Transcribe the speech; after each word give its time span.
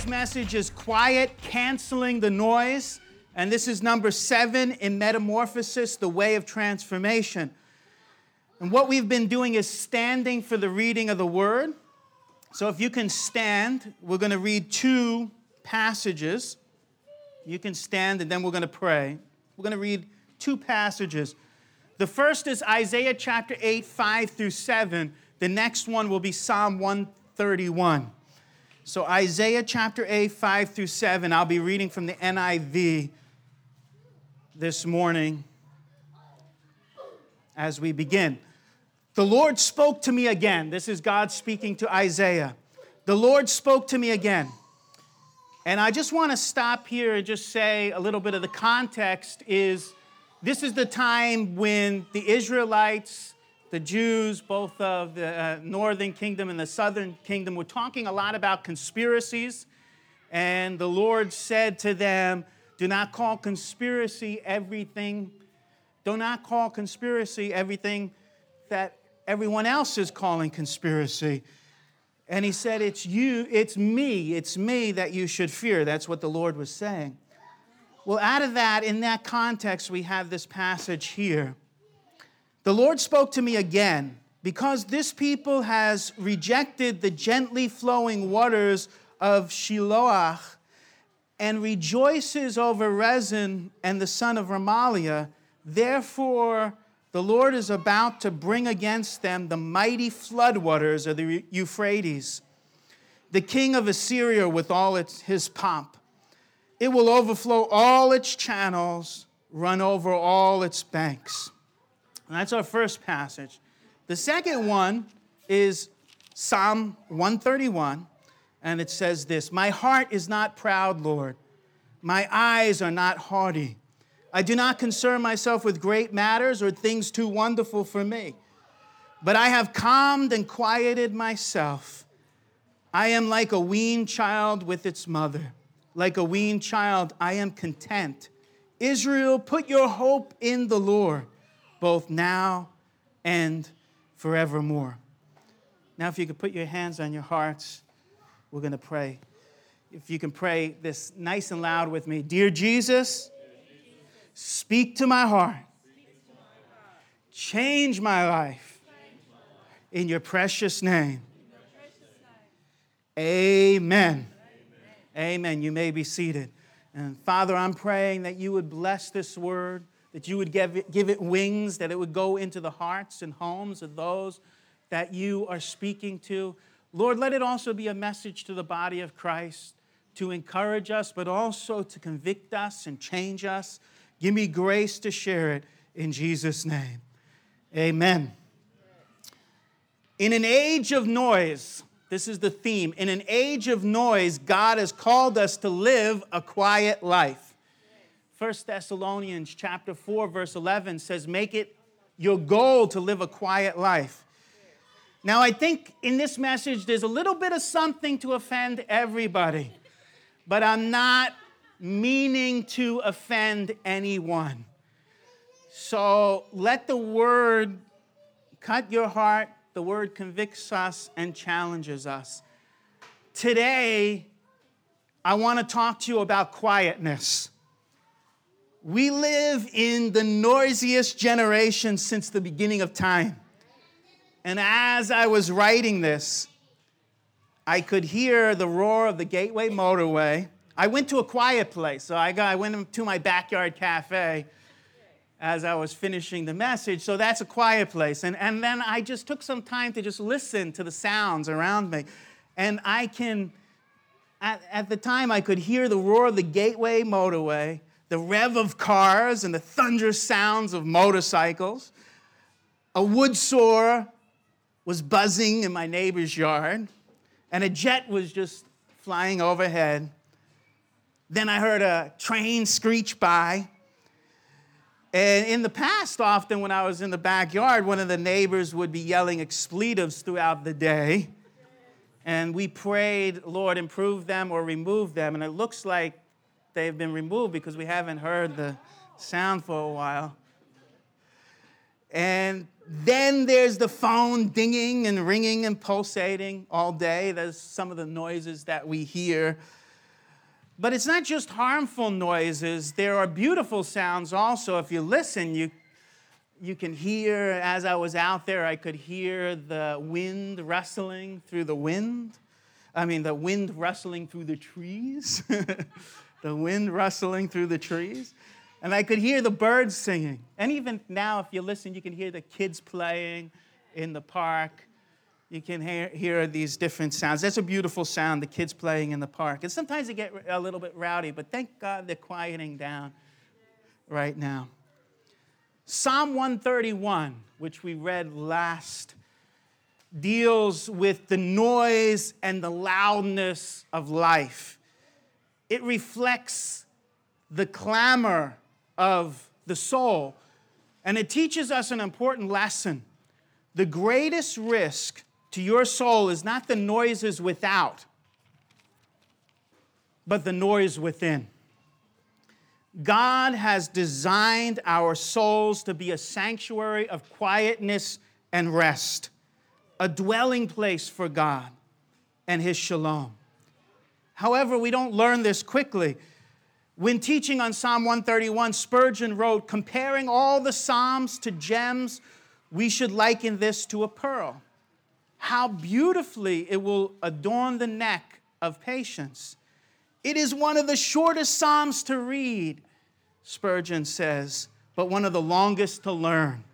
Today's 0.00 0.10
message 0.10 0.54
is 0.54 0.70
quiet, 0.70 1.36
canceling 1.42 2.20
the 2.20 2.30
noise. 2.30 3.00
And 3.34 3.52
this 3.52 3.68
is 3.68 3.82
number 3.82 4.10
seven 4.10 4.72
in 4.72 4.98
Metamorphosis, 4.98 5.96
the 5.96 6.08
way 6.08 6.36
of 6.36 6.46
transformation. 6.46 7.50
And 8.60 8.72
what 8.72 8.88
we've 8.88 9.10
been 9.10 9.26
doing 9.26 9.56
is 9.56 9.68
standing 9.68 10.40
for 10.40 10.56
the 10.56 10.70
reading 10.70 11.10
of 11.10 11.18
the 11.18 11.26
word. 11.26 11.74
So 12.54 12.68
if 12.68 12.80
you 12.80 12.88
can 12.88 13.10
stand, 13.10 13.92
we're 14.00 14.16
going 14.16 14.32
to 14.32 14.38
read 14.38 14.72
two 14.72 15.30
passages. 15.64 16.56
You 17.44 17.58
can 17.58 17.74
stand 17.74 18.22
and 18.22 18.32
then 18.32 18.42
we're 18.42 18.52
going 18.52 18.62
to 18.62 18.68
pray. 18.68 19.18
We're 19.58 19.64
going 19.64 19.72
to 19.72 19.78
read 19.78 20.06
two 20.38 20.56
passages. 20.56 21.34
The 21.98 22.06
first 22.06 22.46
is 22.46 22.62
Isaiah 22.62 23.12
chapter 23.12 23.54
8, 23.60 23.84
5 23.84 24.30
through 24.30 24.50
7. 24.50 25.12
The 25.40 25.48
next 25.48 25.88
one 25.88 26.08
will 26.08 26.20
be 26.20 26.32
Psalm 26.32 26.78
131. 26.78 28.10
So, 28.90 29.04
Isaiah 29.04 29.62
chapter 29.62 30.04
8, 30.08 30.32
5 30.32 30.70
through 30.70 30.88
7, 30.88 31.32
I'll 31.32 31.44
be 31.44 31.60
reading 31.60 31.90
from 31.90 32.06
the 32.06 32.14
NIV 32.14 33.10
this 34.56 34.84
morning 34.84 35.44
as 37.56 37.80
we 37.80 37.92
begin. 37.92 38.36
The 39.14 39.24
Lord 39.24 39.60
spoke 39.60 40.02
to 40.02 40.10
me 40.10 40.26
again. 40.26 40.70
This 40.70 40.88
is 40.88 41.00
God 41.00 41.30
speaking 41.30 41.76
to 41.76 41.94
Isaiah. 41.94 42.56
The 43.04 43.14
Lord 43.14 43.48
spoke 43.48 43.86
to 43.86 43.96
me 43.96 44.10
again. 44.10 44.48
And 45.64 45.78
I 45.78 45.92
just 45.92 46.12
want 46.12 46.32
to 46.32 46.36
stop 46.36 46.88
here 46.88 47.14
and 47.14 47.24
just 47.24 47.50
say 47.50 47.92
a 47.92 48.00
little 48.00 48.18
bit 48.18 48.34
of 48.34 48.42
the 48.42 48.48
context 48.48 49.44
is 49.46 49.92
this 50.42 50.64
is 50.64 50.72
the 50.72 50.84
time 50.84 51.54
when 51.54 52.06
the 52.12 52.28
Israelites 52.28 53.34
the 53.70 53.80
Jews, 53.80 54.40
both 54.40 54.78
of 54.80 55.14
the 55.14 55.26
uh, 55.26 55.58
northern 55.62 56.12
kingdom 56.12 56.50
and 56.50 56.58
the 56.58 56.66
southern 56.66 57.16
kingdom, 57.24 57.54
were 57.54 57.64
talking 57.64 58.06
a 58.06 58.12
lot 58.12 58.34
about 58.34 58.64
conspiracies. 58.64 59.66
And 60.30 60.78
the 60.78 60.88
Lord 60.88 61.32
said 61.32 61.78
to 61.80 61.94
them, 61.94 62.44
Do 62.78 62.88
not 62.88 63.12
call 63.12 63.36
conspiracy 63.36 64.40
everything. 64.44 65.30
Do 66.04 66.16
not 66.16 66.42
call 66.42 66.70
conspiracy 66.70 67.54
everything 67.54 68.10
that 68.70 68.96
everyone 69.26 69.66
else 69.66 69.98
is 69.98 70.10
calling 70.10 70.50
conspiracy. 70.50 71.44
And 72.28 72.44
he 72.44 72.52
said, 72.52 72.82
It's 72.82 73.06
you, 73.06 73.46
it's 73.50 73.76
me, 73.76 74.34
it's 74.34 74.56
me 74.56 74.92
that 74.92 75.12
you 75.12 75.28
should 75.28 75.50
fear. 75.50 75.84
That's 75.84 76.08
what 76.08 76.20
the 76.20 76.30
Lord 76.30 76.56
was 76.56 76.72
saying. 76.74 77.16
Well, 78.04 78.18
out 78.18 78.42
of 78.42 78.54
that, 78.54 78.82
in 78.82 79.00
that 79.00 79.22
context, 79.22 79.90
we 79.90 80.02
have 80.02 80.30
this 80.30 80.46
passage 80.46 81.08
here. 81.08 81.54
The 82.70 82.76
Lord 82.76 83.00
spoke 83.00 83.32
to 83.32 83.42
me 83.42 83.56
again 83.56 84.16
because 84.44 84.84
this 84.84 85.12
people 85.12 85.62
has 85.62 86.12
rejected 86.16 87.00
the 87.00 87.10
gently 87.10 87.66
flowing 87.66 88.30
waters 88.30 88.88
of 89.20 89.48
Shiloah 89.48 90.38
and 91.40 91.60
rejoices 91.60 92.56
over 92.56 92.88
Rezin 92.88 93.72
and 93.82 94.00
the 94.00 94.06
son 94.06 94.38
of 94.38 94.50
Remaliah. 94.50 95.30
Therefore, 95.64 96.74
the 97.10 97.20
Lord 97.20 97.56
is 97.56 97.70
about 97.70 98.20
to 98.20 98.30
bring 98.30 98.68
against 98.68 99.20
them 99.20 99.48
the 99.48 99.56
mighty 99.56 100.08
floodwaters 100.08 101.08
of 101.08 101.16
the 101.16 101.44
Euphrates, 101.50 102.40
the 103.32 103.40
king 103.40 103.74
of 103.74 103.88
Assyria 103.88 104.48
with 104.48 104.70
all 104.70 104.94
its, 104.94 105.22
his 105.22 105.48
pomp. 105.48 105.96
It 106.78 106.92
will 106.92 107.08
overflow 107.08 107.64
all 107.64 108.12
its 108.12 108.36
channels, 108.36 109.26
run 109.50 109.80
over 109.80 110.12
all 110.12 110.62
its 110.62 110.84
banks. 110.84 111.50
And 112.30 112.38
that's 112.38 112.52
our 112.52 112.62
first 112.62 113.04
passage. 113.04 113.58
The 114.06 114.14
second 114.14 114.64
one 114.64 115.06
is 115.48 115.88
Psalm 116.32 116.96
131, 117.08 118.06
and 118.62 118.80
it 118.80 118.88
says 118.88 119.24
this 119.24 119.50
My 119.50 119.70
heart 119.70 120.12
is 120.12 120.28
not 120.28 120.56
proud, 120.56 121.00
Lord. 121.00 121.34
My 122.02 122.28
eyes 122.30 122.82
are 122.82 122.90
not 122.92 123.18
haughty. 123.18 123.78
I 124.32 124.42
do 124.42 124.54
not 124.54 124.78
concern 124.78 125.22
myself 125.22 125.64
with 125.64 125.80
great 125.80 126.12
matters 126.12 126.62
or 126.62 126.70
things 126.70 127.10
too 127.10 127.26
wonderful 127.26 127.82
for 127.82 128.04
me. 128.04 128.36
But 129.24 129.34
I 129.34 129.48
have 129.48 129.72
calmed 129.72 130.32
and 130.32 130.46
quieted 130.46 131.12
myself. 131.12 132.06
I 132.94 133.08
am 133.08 133.28
like 133.28 133.50
a 133.50 133.58
weaned 133.58 134.08
child 134.08 134.62
with 134.62 134.86
its 134.86 135.08
mother. 135.08 135.52
Like 135.96 136.16
a 136.16 136.22
weaned 136.22 136.62
child, 136.62 137.12
I 137.20 137.32
am 137.32 137.50
content. 137.50 138.28
Israel, 138.78 139.40
put 139.40 139.68
your 139.68 139.88
hope 139.88 140.32
in 140.40 140.68
the 140.68 140.78
Lord 140.78 141.26
both 141.80 142.10
now 142.10 142.68
and 143.24 143.68
forevermore. 144.16 144.98
Now, 145.98 146.08
if 146.08 146.18
you 146.18 146.26
could 146.26 146.38
put 146.38 146.52
your 146.52 146.66
hands 146.66 147.00
on 147.00 147.12
your 147.12 147.22
hearts, 147.22 147.82
we're 148.50 148.60
going 148.60 148.72
to 148.72 148.78
pray. 148.78 149.18
If 149.90 150.08
you 150.08 150.18
can 150.18 150.30
pray 150.30 150.76
this 150.80 151.12
nice 151.16 151.50
and 151.50 151.60
loud 151.60 151.88
with 151.88 152.06
me 152.06 152.22
Dear 152.22 152.50
Jesus, 152.50 153.30
speak 154.34 154.96
to 154.96 155.06
my 155.06 155.26
heart, 155.26 155.56
change 157.32 158.00
my 158.00 158.28
life 158.28 158.80
in 159.90 160.08
your 160.08 160.20
precious 160.20 160.82
name. 160.82 161.22
Amen. 163.18 164.28
Amen. 165.16 165.62
You 165.62 165.72
may 165.72 165.90
be 165.90 166.04
seated. 166.04 166.50
And 166.94 167.18
Father, 167.18 167.54
I'm 167.54 167.74
praying 167.74 168.22
that 168.22 168.36
you 168.36 168.52
would 168.52 168.70
bless 168.70 169.10
this 169.10 169.36
word 169.36 169.84
that 170.12 170.26
you 170.28 170.36
would 170.36 170.52
give 170.52 170.76
it, 170.76 170.90
give 170.90 171.08
it 171.08 171.20
wings, 171.20 171.78
that 171.78 171.90
it 171.90 171.98
would 171.98 172.12
go 172.12 172.36
into 172.36 172.60
the 172.60 172.70
hearts 172.70 173.22
and 173.22 173.32
homes 173.34 173.82
of 173.82 173.96
those 173.96 174.40
that 174.90 175.14
you 175.14 175.46
are 175.46 175.60
speaking 175.60 176.18
to. 176.18 176.56
Lord, 176.92 177.18
let 177.18 177.32
it 177.32 177.42
also 177.42 177.72
be 177.72 177.86
a 177.86 177.94
message 177.94 178.44
to 178.44 178.54
the 178.54 178.64
body 178.64 179.00
of 179.00 179.16
Christ 179.16 179.74
to 180.16 180.32
encourage 180.32 180.90
us, 180.90 181.12
but 181.12 181.28
also 181.28 181.82
to 181.82 181.98
convict 181.98 182.52
us 182.52 182.86
and 182.86 182.98
change 182.98 183.44
us. 183.44 183.78
Give 184.20 184.34
me 184.34 184.48
grace 184.48 184.98
to 185.00 185.10
share 185.10 185.52
it 185.52 185.64
in 185.94 186.10
Jesus' 186.10 186.64
name. 186.64 187.00
Amen. 187.76 188.32
In 190.18 190.32
an 190.32 190.44
age 190.44 190.92
of 190.92 191.06
noise, 191.06 191.84
this 192.10 192.26
is 192.26 192.40
the 192.40 192.50
theme. 192.50 192.92
In 192.96 193.08
an 193.08 193.22
age 193.28 193.68
of 193.68 193.84
noise, 193.84 194.38
God 194.38 194.78
has 194.78 194.90
called 194.90 195.38
us 195.38 195.56
to 195.58 195.68
live 195.68 196.24
a 196.32 196.42
quiet 196.42 197.02
life. 197.02 197.49
1 198.40 198.54
Thessalonians 198.66 199.54
chapter 199.54 199.92
4 199.92 200.26
verse 200.28 200.56
11 200.56 200.98
says 200.98 201.28
make 201.28 201.52
it 201.52 201.76
your 202.16 202.38
goal 202.38 202.88
to 202.88 202.98
live 202.98 203.20
a 203.20 203.26
quiet 203.26 203.78
life. 203.78 204.24
Now 205.22 205.42
I 205.42 205.52
think 205.52 205.92
in 206.00 206.16
this 206.16 206.38
message 206.38 206.86
there's 206.86 207.02
a 207.02 207.06
little 207.06 207.34
bit 207.34 207.52
of 207.52 207.60
something 207.60 208.18
to 208.20 208.32
offend 208.32 208.82
everybody. 208.88 209.70
But 210.46 210.62
I'm 210.62 210.90
not 210.90 211.34
meaning 211.78 212.64
to 212.64 213.00
offend 213.00 213.72
anyone. 213.84 214.64
So 215.70 216.46
let 216.54 216.86
the 216.86 216.96
word 216.96 217.76
cut 218.60 218.90
your 218.90 219.08
heart. 219.08 219.50
The 219.74 219.82
word 219.82 220.14
convicts 220.14 220.72
us 220.72 221.10
and 221.14 221.34
challenges 221.34 222.06
us. 222.06 222.40
Today, 223.34 224.28
I 225.22 225.34
want 225.34 225.58
to 225.58 225.64
talk 225.70 226.00
to 226.00 226.12
you 226.12 226.20
about 226.20 226.52
quietness. 226.52 227.49
We 228.82 229.10
live 229.10 229.68
in 229.74 230.12
the 230.12 230.24
noisiest 230.24 231.18
generation 231.18 231.98
since 231.98 232.30
the 232.30 232.40
beginning 232.40 232.80
of 232.80 232.94
time. 232.94 233.36
And 234.42 234.58
as 234.58 235.10
I 235.10 235.26
was 235.26 235.50
writing 235.50 236.00
this, 236.00 236.48
I 237.66 237.82
could 237.82 238.04
hear 238.04 238.54
the 238.54 238.66
roar 238.66 239.06
of 239.08 239.18
the 239.18 239.26
Gateway 239.26 239.68
Motorway. 239.68 240.48
I 240.78 240.86
went 240.86 241.08
to 241.10 241.18
a 241.18 241.24
quiet 241.24 241.70
place, 241.70 242.04
so 242.04 242.16
I, 242.16 242.32
got, 242.32 242.48
I 242.48 242.56
went 242.56 242.92
to 242.94 243.04
my 243.04 243.18
backyard 243.18 243.76
cafe 243.76 244.46
as 245.40 245.62
I 245.62 245.74
was 245.74 245.92
finishing 245.92 246.46
the 246.46 246.54
message. 246.54 247.02
So 247.02 247.18
that's 247.18 247.42
a 247.42 247.46
quiet 247.46 247.90
place. 247.90 248.24
And, 248.24 248.34
and 248.36 248.64
then 248.64 248.82
I 248.86 249.02
just 249.02 249.26
took 249.26 249.42
some 249.42 249.60
time 249.60 249.92
to 249.92 250.00
just 250.00 250.20
listen 250.20 250.72
to 250.72 250.84
the 250.84 250.90
sounds 250.90 251.50
around 251.50 251.90
me. 251.90 252.06
And 252.56 252.80
I 252.82 253.08
can 253.08 253.52
at, 254.40 254.62
at 254.72 254.88
the 254.88 254.96
time, 254.96 255.30
I 255.30 255.40
could 255.40 255.58
hear 255.58 255.88
the 255.88 255.98
roar 255.98 256.28
of 256.28 256.36
the 256.36 256.42
Gateway 256.42 257.02
motorway, 257.02 257.80
the 258.10 258.18
rev 258.18 258.56
of 258.56 258.76
cars, 258.76 259.44
and 259.44 259.54
the 259.54 259.60
thunderous 259.60 260.20
sounds 260.20 260.74
of 260.74 260.84
motorcycles. 260.84 261.92
A 262.94 263.02
wood 263.02 263.36
saw 263.36 264.04
was 264.84 265.00
buzzing 265.00 265.62
in 265.62 265.72
my 265.72 265.86
neighbor's 265.86 266.36
yard, 266.36 266.88
and 267.52 267.64
a 267.64 267.68
jet 267.68 268.08
was 268.08 268.32
just 268.32 268.66
flying 268.98 269.40
overhead. 269.40 270.10
Then 271.30 271.48
I 271.48 271.60
heard 271.60 271.82
a 271.82 272.12
train 272.18 272.66
screech 272.66 273.20
by. 273.20 273.68
And 275.12 275.46
in 275.46 275.62
the 275.62 275.70
past, 275.70 276.20
often 276.20 276.60
when 276.60 276.72
I 276.72 276.84
was 276.84 277.02
in 277.02 277.10
the 277.10 277.18
backyard, 277.18 277.86
one 277.86 278.00
of 278.00 278.08
the 278.08 278.18
neighbors 278.18 278.74
would 278.74 278.90
be 278.90 279.00
yelling 279.00 279.40
expletives 279.40 280.22
throughout 280.22 280.64
the 280.64 280.74
day. 280.74 281.28
And 282.24 282.54
we 282.54 282.66
prayed, 282.66 283.44
Lord, 283.44 283.78
improve 283.78 284.26
them 284.26 284.50
or 284.50 284.64
remove 284.64 285.14
them. 285.14 285.34
And 285.34 285.44
it 285.44 285.50
looks 285.50 285.84
like 285.84 286.19
they've 286.74 286.96
been 286.96 287.12
removed 287.12 287.52
because 287.52 287.76
we 287.76 287.86
haven't 287.86 288.18
heard 288.18 288.56
the 288.56 288.76
sound 289.16 289.64
for 289.64 289.90
a 289.90 289.92
while. 289.92 290.36
And 292.10 292.66
then 292.86 293.46
there's 293.46 293.78
the 293.78 293.88
phone 293.88 294.48
dinging 294.48 295.06
and 295.06 295.26
ringing 295.26 295.64
and 295.64 295.80
pulsating 295.80 296.66
all 296.70 296.92
day. 296.92 297.32
There's 297.32 297.58
some 297.60 297.90
of 297.90 297.96
the 297.96 298.06
noises 298.06 298.64
that 298.64 298.86
we 298.86 299.04
hear. 299.04 299.58
But 300.78 300.92
it's 300.92 301.06
not 301.06 301.24
just 301.24 301.50
harmful 301.50 302.10
noises, 302.10 302.92
there 302.92 303.16
are 303.18 303.26
beautiful 303.26 303.84
sounds 303.84 304.32
also. 304.32 304.78
If 304.78 304.90
you 304.90 305.02
listen, 305.02 305.54
you, 305.54 305.70
you 306.58 306.74
can 306.74 306.94
hear, 306.94 307.60
as 307.62 307.84
I 307.84 307.94
was 307.96 308.14
out 308.14 308.46
there, 308.46 308.64
I 308.64 308.76
could 308.76 308.94
hear 308.94 309.54
the 309.54 309.98
wind 310.00 310.58
rustling 310.60 311.42
through 311.46 311.64
the 311.64 311.74
wind. 311.74 312.38
I 312.94 313.04
mean, 313.04 313.22
the 313.22 313.34
wind 313.34 313.78
rustling 313.78 314.26
through 314.26 314.44
the 314.44 314.56
trees. 314.56 315.42
the 316.42 316.54
wind 316.54 316.92
rustling 316.92 317.48
through 317.48 317.66
the 317.66 317.78
trees. 317.78 318.34
And 318.82 318.94
I 318.94 319.02
could 319.02 319.18
hear 319.18 319.42
the 319.42 319.50
birds 319.50 319.96
singing. 319.96 320.42
And 320.56 320.72
even 320.72 321.00
now, 321.08 321.40
if 321.40 321.46
you 321.50 321.60
listen, 321.60 321.94
you 321.94 322.00
can 322.00 322.12
hear 322.12 322.30
the 322.30 322.40
kids 322.40 322.80
playing 322.80 323.50
in 323.94 324.12
the 324.12 324.22
park. 324.22 324.86
You 325.50 325.60
can 325.60 325.80
hear, 325.80 326.08
hear 326.08 326.46
these 326.46 326.76
different 326.76 327.12
sounds. 327.12 327.42
That's 327.42 327.58
a 327.58 327.62
beautiful 327.62 328.04
sound, 328.04 328.42
the 328.42 328.46
kids 328.46 328.72
playing 328.72 329.10
in 329.10 329.20
the 329.20 329.26
park. 329.26 329.64
And 329.64 329.72
sometimes 329.72 330.06
they 330.06 330.14
get 330.14 330.32
a 330.48 330.58
little 330.58 330.80
bit 330.80 330.94
rowdy, 330.94 331.30
but 331.30 331.50
thank 331.50 331.78
God 331.78 332.06
they're 332.06 332.16
quieting 332.16 332.76
down 332.76 333.12
right 334.08 334.36
now. 334.36 334.68
Psalm 335.84 336.34
131, 336.34 337.34
which 337.58 337.82
we 337.82 337.94
read 337.94 338.32
last, 338.32 339.14
deals 340.18 340.88
with 340.88 341.26
the 341.26 341.36
noise 341.36 342.32
and 342.42 342.62
the 342.62 342.70
loudness 342.70 343.84
of 343.92 344.08
life. 344.08 344.78
It 345.70 345.82
reflects 345.84 346.84
the 347.50 347.64
clamor 347.64 348.56
of 348.98 349.48
the 349.66 349.76
soul. 349.76 350.34
And 351.04 351.16
it 351.16 351.30
teaches 351.30 351.70
us 351.70 351.92
an 351.92 352.00
important 352.00 352.50
lesson. 352.50 353.04
The 353.74 353.86
greatest 353.86 354.58
risk 354.58 355.24
to 355.52 355.62
your 355.62 355.84
soul 355.84 356.28
is 356.28 356.44
not 356.44 356.66
the 356.66 356.76
noises 356.76 357.40
without, 357.40 358.04
but 360.26 360.44
the 360.44 360.52
noise 360.52 360.98
within. 360.98 361.48
God 363.02 363.54
has 363.54 363.86
designed 363.86 364.80
our 364.84 365.14
souls 365.14 365.84
to 365.84 365.94
be 365.94 366.10
a 366.10 366.18
sanctuary 366.18 367.08
of 367.08 367.28
quietness 367.30 368.18
and 368.52 368.74
rest, 368.74 369.30
a 370.00 370.08
dwelling 370.08 370.66
place 370.66 371.08
for 371.08 371.28
God 371.28 371.68
and 372.48 372.60
His 372.60 372.76
shalom. 372.76 373.34
However, 374.40 374.78
we 374.78 374.90
don't 374.90 375.12
learn 375.12 375.42
this 375.42 375.62
quickly. 375.62 376.16
When 376.96 377.20
teaching 377.20 377.60
on 377.60 377.74
Psalm 377.74 378.06
131, 378.06 378.72
Spurgeon 378.72 379.36
wrote, 379.36 379.68
Comparing 379.68 380.30
all 380.30 380.62
the 380.62 380.72
Psalms 380.72 381.38
to 381.40 381.50
gems, 381.50 382.22
we 382.72 382.88
should 382.88 383.12
liken 383.12 383.58
this 383.58 383.84
to 383.84 384.02
a 384.02 384.08
pearl. 384.08 384.62
How 385.36 385.68
beautifully 385.68 386.66
it 386.70 386.82
will 386.82 387.12
adorn 387.22 387.76
the 387.76 387.86
neck 387.86 388.40
of 388.62 388.80
patience. 388.80 389.56
It 390.24 390.38
is 390.38 390.54
one 390.54 390.78
of 390.78 390.86
the 390.86 390.96
shortest 390.96 391.58
Psalms 391.58 392.02
to 392.04 392.18
read, 392.18 392.80
Spurgeon 393.42 394.06
says, 394.06 394.68
but 394.96 395.10
one 395.10 395.26
of 395.26 395.34
the 395.34 395.42
longest 395.42 396.02
to 396.04 396.12
learn. 396.12 396.64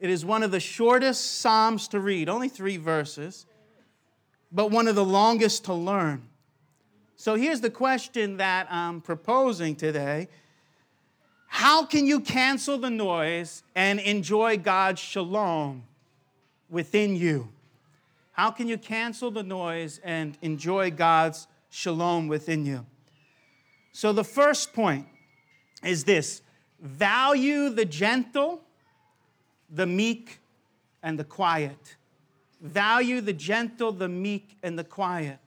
It 0.00 0.10
is 0.10 0.22
one 0.22 0.42
of 0.42 0.50
the 0.50 0.60
shortest 0.60 1.40
Psalms 1.40 1.88
to 1.88 2.00
read, 2.00 2.28
only 2.28 2.50
three 2.50 2.76
verses, 2.76 3.46
but 4.52 4.70
one 4.70 4.86
of 4.86 4.96
the 4.96 5.04
longest 5.04 5.64
to 5.64 5.72
learn. 5.72 6.28
So 7.20 7.34
here's 7.34 7.60
the 7.60 7.70
question 7.70 8.36
that 8.36 8.68
I'm 8.70 9.00
proposing 9.00 9.74
today 9.74 10.28
How 11.48 11.84
can 11.84 12.06
you 12.06 12.20
cancel 12.20 12.78
the 12.78 12.90
noise 12.90 13.64
and 13.74 13.98
enjoy 13.98 14.56
God's 14.56 15.00
shalom 15.00 15.82
within 16.70 17.16
you? 17.16 17.48
How 18.30 18.52
can 18.52 18.68
you 18.68 18.78
cancel 18.78 19.32
the 19.32 19.42
noise 19.42 20.00
and 20.04 20.38
enjoy 20.42 20.92
God's 20.92 21.48
shalom 21.70 22.28
within 22.28 22.64
you? 22.64 22.86
So 23.90 24.12
the 24.12 24.22
first 24.22 24.72
point 24.72 25.08
is 25.82 26.04
this 26.04 26.40
value 26.80 27.68
the 27.68 27.84
gentle, 27.84 28.62
the 29.68 29.86
meek, 29.86 30.38
and 31.02 31.18
the 31.18 31.24
quiet. 31.24 31.96
Value 32.60 33.20
the 33.20 33.32
gentle, 33.32 33.90
the 33.90 34.08
meek, 34.08 34.56
and 34.62 34.78
the 34.78 34.84
quiet. 34.84 35.40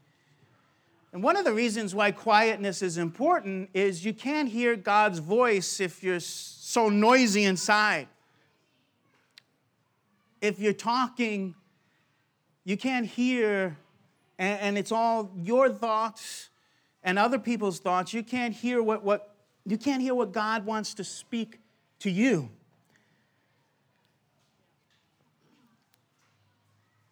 And 1.13 1.21
one 1.21 1.35
of 1.35 1.43
the 1.43 1.53
reasons 1.53 1.93
why 1.93 2.11
quietness 2.11 2.81
is 2.81 2.97
important 2.97 3.69
is 3.73 4.05
you 4.05 4.13
can't 4.13 4.47
hear 4.47 4.75
God's 4.77 5.19
voice 5.19 5.79
if 5.79 6.03
you're 6.03 6.21
so 6.21 6.87
noisy 6.87 7.43
inside. 7.43 8.07
If 10.39 10.59
you're 10.59 10.73
talking, 10.73 11.53
you 12.63 12.77
can't 12.77 13.05
hear, 13.05 13.77
and, 14.39 14.77
it's 14.77 14.91
all 14.91 15.31
your 15.35 15.69
thoughts 15.69 16.49
and 17.03 17.19
other 17.19 17.37
people's 17.37 17.79
thoughts. 17.79 18.13
You 18.13 18.23
can't 18.23 18.53
hear 18.53 18.81
what, 18.81 19.03
what 19.03 19.35
you 19.65 19.77
can't 19.77 20.01
hear 20.01 20.15
what 20.15 20.31
God 20.31 20.65
wants 20.65 20.93
to 20.95 21.03
speak 21.03 21.59
to 21.99 22.09
you. 22.09 22.49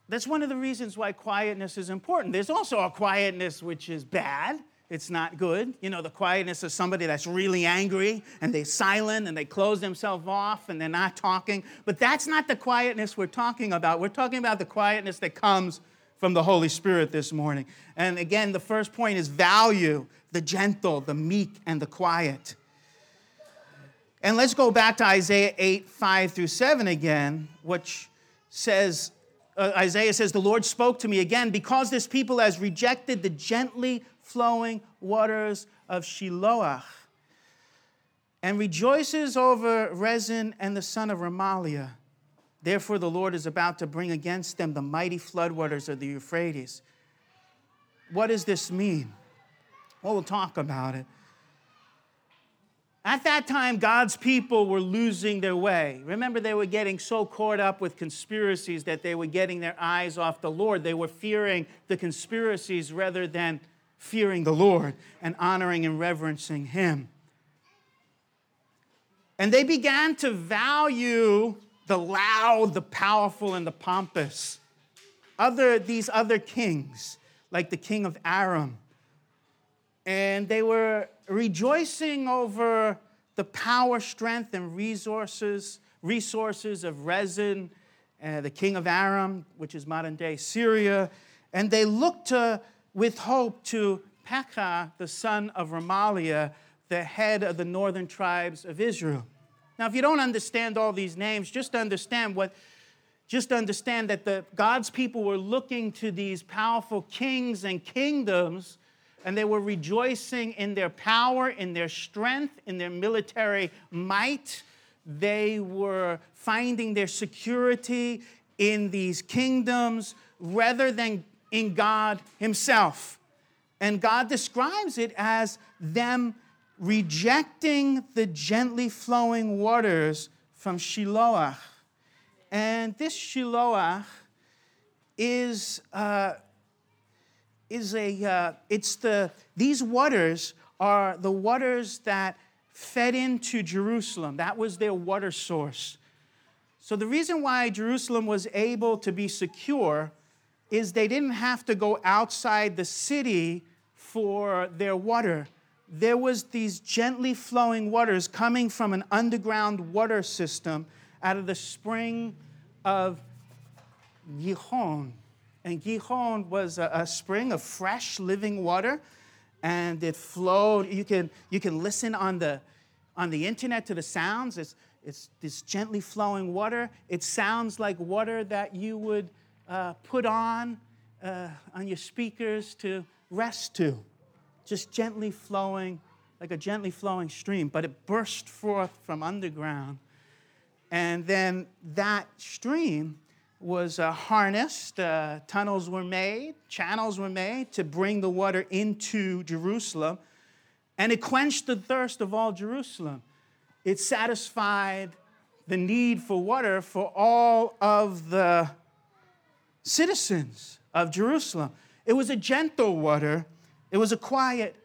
That's 0.09 0.27
one 0.27 0.41
of 0.41 0.49
the 0.49 0.55
reasons 0.55 0.97
why 0.97 1.11
quietness 1.11 1.77
is 1.77 1.91
important. 1.91 2.33
There's 2.33 2.49
also 2.49 2.79
a 2.79 2.89
quietness 2.89 3.61
which 3.61 3.89
is 3.89 4.03
bad. 4.03 4.59
It's 4.89 5.11
not 5.11 5.37
good. 5.37 5.75
You 5.81 5.91
know, 5.91 6.01
the 6.01 6.09
quietness 6.09 6.63
of 6.63 6.71
somebody 6.71 7.05
that's 7.05 7.27
really 7.27 7.67
angry 7.67 8.23
and 8.41 8.51
they're 8.51 8.65
silent 8.65 9.27
and 9.27 9.37
they 9.37 9.45
close 9.45 9.79
themselves 9.79 10.27
off 10.27 10.67
and 10.67 10.81
they're 10.81 10.89
not 10.89 11.15
talking. 11.15 11.63
But 11.85 11.99
that's 11.99 12.25
not 12.25 12.47
the 12.47 12.55
quietness 12.55 13.15
we're 13.15 13.27
talking 13.27 13.71
about. 13.71 13.99
We're 13.99 14.09
talking 14.09 14.39
about 14.39 14.57
the 14.57 14.65
quietness 14.65 15.19
that 15.19 15.35
comes 15.35 15.79
from 16.17 16.33
the 16.33 16.41
Holy 16.41 16.69
Spirit 16.69 17.11
this 17.11 17.31
morning. 17.31 17.67
And 17.95 18.17
again, 18.17 18.51
the 18.51 18.59
first 18.59 18.91
point 18.91 19.19
is 19.19 19.27
value 19.27 20.07
the 20.31 20.41
gentle, 20.41 21.01
the 21.01 21.13
meek, 21.13 21.61
and 21.65 21.81
the 21.81 21.87
quiet. 21.87 22.55
And 24.21 24.35
let's 24.37 24.53
go 24.53 24.69
back 24.69 24.97
to 24.97 25.05
Isaiah 25.05 25.53
8, 25.57 25.87
5 25.87 26.31
through 26.31 26.47
7 26.47 26.87
again, 26.87 27.47
which 27.63 28.09
says, 28.49 29.11
uh, 29.59 29.73
Isaiah 29.75 30.13
says, 30.13 30.31
The 30.31 30.41
Lord 30.41 30.63
spoke 30.63 30.99
to 30.99 31.07
me 31.07 31.19
again, 31.19 31.49
because 31.49 31.89
this 31.89 32.07
people 32.07 32.39
has 32.39 32.59
rejected 32.59 33.21
the 33.21 33.29
gently 33.29 34.03
flowing 34.21 34.81
waters 35.01 35.67
of 35.89 36.03
Shiloah 36.03 36.83
and 38.41 38.57
rejoices 38.57 39.35
over 39.35 39.89
Rezin 39.93 40.55
and 40.59 40.75
the 40.75 40.81
son 40.81 41.11
of 41.11 41.19
Remaliah. 41.19 41.91
Therefore, 42.61 42.97
the 42.97 43.09
Lord 43.09 43.35
is 43.35 43.45
about 43.45 43.79
to 43.79 43.87
bring 43.87 44.11
against 44.11 44.57
them 44.57 44.73
the 44.73 44.81
mighty 44.81 45.17
floodwaters 45.17 45.89
of 45.89 45.99
the 45.99 46.07
Euphrates. 46.07 46.81
What 48.11 48.27
does 48.27 48.45
this 48.45 48.71
mean? 48.71 49.13
Well, 50.01 50.13
we'll 50.13 50.23
talk 50.23 50.57
about 50.57 50.95
it. 50.95 51.05
At 53.05 53.23
that 53.23 53.47
time, 53.47 53.77
God's 53.77 54.17
people 54.17 54.67
were 54.67 54.81
losing 54.81 55.39
their 55.39 55.55
way. 55.55 56.01
Remember, 56.03 56.39
they 56.39 56.53
were 56.53 56.65
getting 56.65 56.99
so 56.99 57.25
caught 57.25 57.59
up 57.59 57.79
with 57.79 57.95
conspiracies 57.95 58.83
that 58.83 59.03
they 59.03 59.15
were 59.15 59.25
getting 59.25 59.61
their 59.61 59.75
eyes 59.79 60.17
off 60.17 60.41
the 60.41 60.51
Lord. 60.51 60.83
They 60.83 60.93
were 60.93 61.07
fearing 61.07 61.65
the 61.87 61.95
conspiracies 61.95 62.91
rather 62.91 63.25
than 63.25 63.61
fearing 63.97 64.43
the 64.43 64.53
Lord 64.53 64.95
and 65.21 65.35
honoring 65.39 65.85
and 65.85 65.97
reverencing 65.99 66.65
Him. 66.67 67.07
And 69.37 69.53
they 69.53 69.63
began 69.63 70.15
to 70.17 70.31
value 70.31 71.55
the 71.87 71.97
loud, 71.97 72.73
the 72.73 72.81
powerful, 72.81 73.55
and 73.55 73.65
the 73.65 73.71
pompous. 73.71 74.59
Other, 75.39 75.79
these 75.79 76.09
other 76.11 76.37
kings, 76.37 77.17
like 77.49 77.69
the 77.69 77.77
king 77.77 78.05
of 78.05 78.17
Aram. 78.25 78.77
And 80.05 80.49
they 80.49 80.61
were 80.61 81.07
rejoicing 81.29 82.27
over 82.27 82.97
the 83.35 83.43
power, 83.43 83.99
strength, 83.99 84.53
and 84.53 84.75
resources, 84.75 85.79
resources 86.01 86.83
of 86.83 87.05
Rezin, 87.05 87.69
uh, 88.21 88.41
the 88.41 88.49
king 88.49 88.75
of 88.75 88.87
Aram, 88.87 89.45
which 89.57 89.75
is 89.75 89.87
modern 89.87 90.15
day 90.15 90.35
Syria, 90.35 91.09
and 91.53 91.71
they 91.71 91.85
looked 91.85 92.27
to 92.29 92.61
with 92.93 93.19
hope 93.19 93.63
to 93.65 94.01
Pekah, 94.25 94.91
the 94.97 95.07
son 95.07 95.51
of 95.51 95.69
Remaliah, 95.69 96.51
the 96.89 97.03
head 97.03 97.43
of 97.43 97.57
the 97.57 97.65
northern 97.65 98.07
tribes 98.07 98.65
of 98.65 98.81
Israel. 98.81 99.25
Now, 99.77 99.85
if 99.87 99.95
you 99.95 100.01
don't 100.01 100.19
understand 100.19 100.77
all 100.77 100.91
these 100.91 101.15
names, 101.15 101.49
just 101.49 101.75
understand 101.75 102.35
what 102.35 102.53
just 103.27 103.51
understand 103.51 104.09
that 104.09 104.25
the 104.25 104.43
God's 104.55 104.89
people 104.89 105.23
were 105.23 105.37
looking 105.37 105.91
to 105.93 106.11
these 106.11 106.41
powerful 106.41 107.03
kings 107.03 107.63
and 107.63 107.83
kingdoms 107.83 108.78
and 109.25 109.37
they 109.37 109.45
were 109.45 109.59
rejoicing 109.59 110.53
in 110.53 110.73
their 110.75 110.89
power, 110.89 111.49
in 111.49 111.73
their 111.73 111.89
strength, 111.89 112.59
in 112.65 112.77
their 112.77 112.89
military 112.89 113.71
might. 113.91 114.63
They 115.05 115.59
were 115.59 116.19
finding 116.33 116.93
their 116.93 117.07
security 117.07 118.21
in 118.57 118.91
these 118.91 119.21
kingdoms 119.21 120.15
rather 120.39 120.91
than 120.91 121.23
in 121.51 121.73
God 121.73 122.21
Himself. 122.37 123.19
And 123.79 124.01
God 124.01 124.29
describes 124.29 124.97
it 124.97 125.13
as 125.17 125.57
them 125.79 126.35
rejecting 126.77 128.03
the 128.13 128.25
gently 128.25 128.89
flowing 128.89 129.59
waters 129.59 130.29
from 130.53 130.77
Shiloah. 130.77 131.55
And 132.51 132.97
this 132.97 133.17
Shiloah 133.17 134.05
is, 135.17 135.81
uh, 135.93 136.33
is 137.69 137.95
a, 137.95 138.23
uh, 138.23 138.53
it's 138.69 138.95
the, 138.95 139.31
these 139.55 139.83
waters 139.83 140.53
are 140.79 141.17
the 141.17 141.31
waters 141.31 141.99
that 141.99 142.37
fed 142.69 143.15
into 143.15 143.61
Jerusalem. 143.61 144.37
That 144.37 144.57
was 144.57 144.77
their 144.77 144.93
water 144.93 145.31
source. 145.31 145.97
So 146.79 146.95
the 146.95 147.05
reason 147.05 147.41
why 147.41 147.69
Jerusalem 147.69 148.25
was 148.25 148.47
able 148.53 148.97
to 148.99 149.11
be 149.11 149.27
secure 149.27 150.11
is 150.71 150.93
they 150.93 151.07
didn't 151.07 151.31
have 151.31 151.65
to 151.65 151.75
go 151.75 151.99
outside 152.03 152.77
the 152.77 152.85
city 152.85 153.63
for 153.93 154.69
their 154.77 154.95
water. 154.95 155.47
There 155.91 156.17
was 156.17 156.43
these 156.45 156.79
gently 156.79 157.33
flowing 157.33 157.91
waters 157.91 158.27
coming 158.27 158.69
from 158.69 158.93
an 158.93 159.03
underground 159.11 159.91
water 159.91 160.23
system 160.23 160.85
out 161.21 161.37
of 161.37 161.45
the 161.47 161.55
spring 161.55 162.35
of 162.85 163.19
Gihon. 164.41 165.13
And 165.69 165.79
Gihon 165.79 166.49
was 166.49 166.79
a, 166.79 166.89
a 166.91 167.05
spring 167.05 167.51
of 167.51 167.61
fresh 167.61 168.19
living 168.19 168.63
water 168.63 168.99
and 169.61 170.03
it 170.03 170.15
flowed. 170.15 170.91
You 170.91 171.05
can, 171.05 171.29
you 171.51 171.59
can 171.59 171.83
listen 171.83 172.15
on 172.15 172.39
the, 172.39 172.59
on 173.15 173.29
the 173.29 173.45
internet 173.45 173.85
to 173.85 173.93
the 173.93 174.01
sounds. 174.01 174.57
It's, 174.57 174.75
it's 175.05 175.29
this 175.41 175.61
gently 175.61 176.01
flowing 176.01 176.55
water. 176.55 176.89
It 177.07 177.21
sounds 177.21 177.79
like 177.79 177.99
water 177.99 178.43
that 178.45 178.73
you 178.73 178.97
would 178.97 179.29
uh, 179.67 179.93
put 180.01 180.25
on 180.25 180.79
uh, 181.21 181.49
on 181.75 181.87
your 181.87 181.97
speakers 181.97 182.73
to 182.75 183.05
rest 183.29 183.75
to, 183.75 184.03
just 184.65 184.91
gently 184.91 185.29
flowing, 185.29 186.01
like 186.41 186.49
a 186.49 186.57
gently 186.57 186.89
flowing 186.89 187.29
stream. 187.29 187.67
But 187.67 187.85
it 187.85 188.07
burst 188.07 188.49
forth 188.49 188.91
from 189.03 189.21
underground. 189.21 189.99
And 190.89 191.27
then 191.27 191.67
that 191.93 192.27
stream 192.37 193.19
was 193.59 193.99
uh, 193.99 194.11
harnessed, 194.11 194.99
uh, 194.99 195.39
tunnels 195.47 195.89
were 195.89 196.03
made, 196.03 196.55
channels 196.69 197.19
were 197.19 197.29
made 197.29 197.71
to 197.73 197.83
bring 197.83 198.21
the 198.21 198.29
water 198.29 198.65
into 198.69 199.43
Jerusalem, 199.43 200.17
and 200.97 201.11
it 201.11 201.21
quenched 201.21 201.67
the 201.67 201.75
thirst 201.75 202.21
of 202.21 202.33
all 202.33 202.51
Jerusalem. 202.53 203.21
It 203.83 203.99
satisfied 203.99 205.11
the 205.67 205.77
need 205.77 206.21
for 206.21 206.41
water 206.41 206.81
for 206.81 207.11
all 207.15 207.75
of 207.81 208.29
the 208.29 208.69
citizens 209.83 210.79
of 210.93 211.11
Jerusalem. 211.11 211.71
It 212.05 212.13
was 212.13 212.29
a 212.29 212.35
gentle 212.35 212.97
water, 212.97 213.45
it 213.91 213.97
was 213.97 214.11
a 214.13 214.17
quiet 214.17 214.75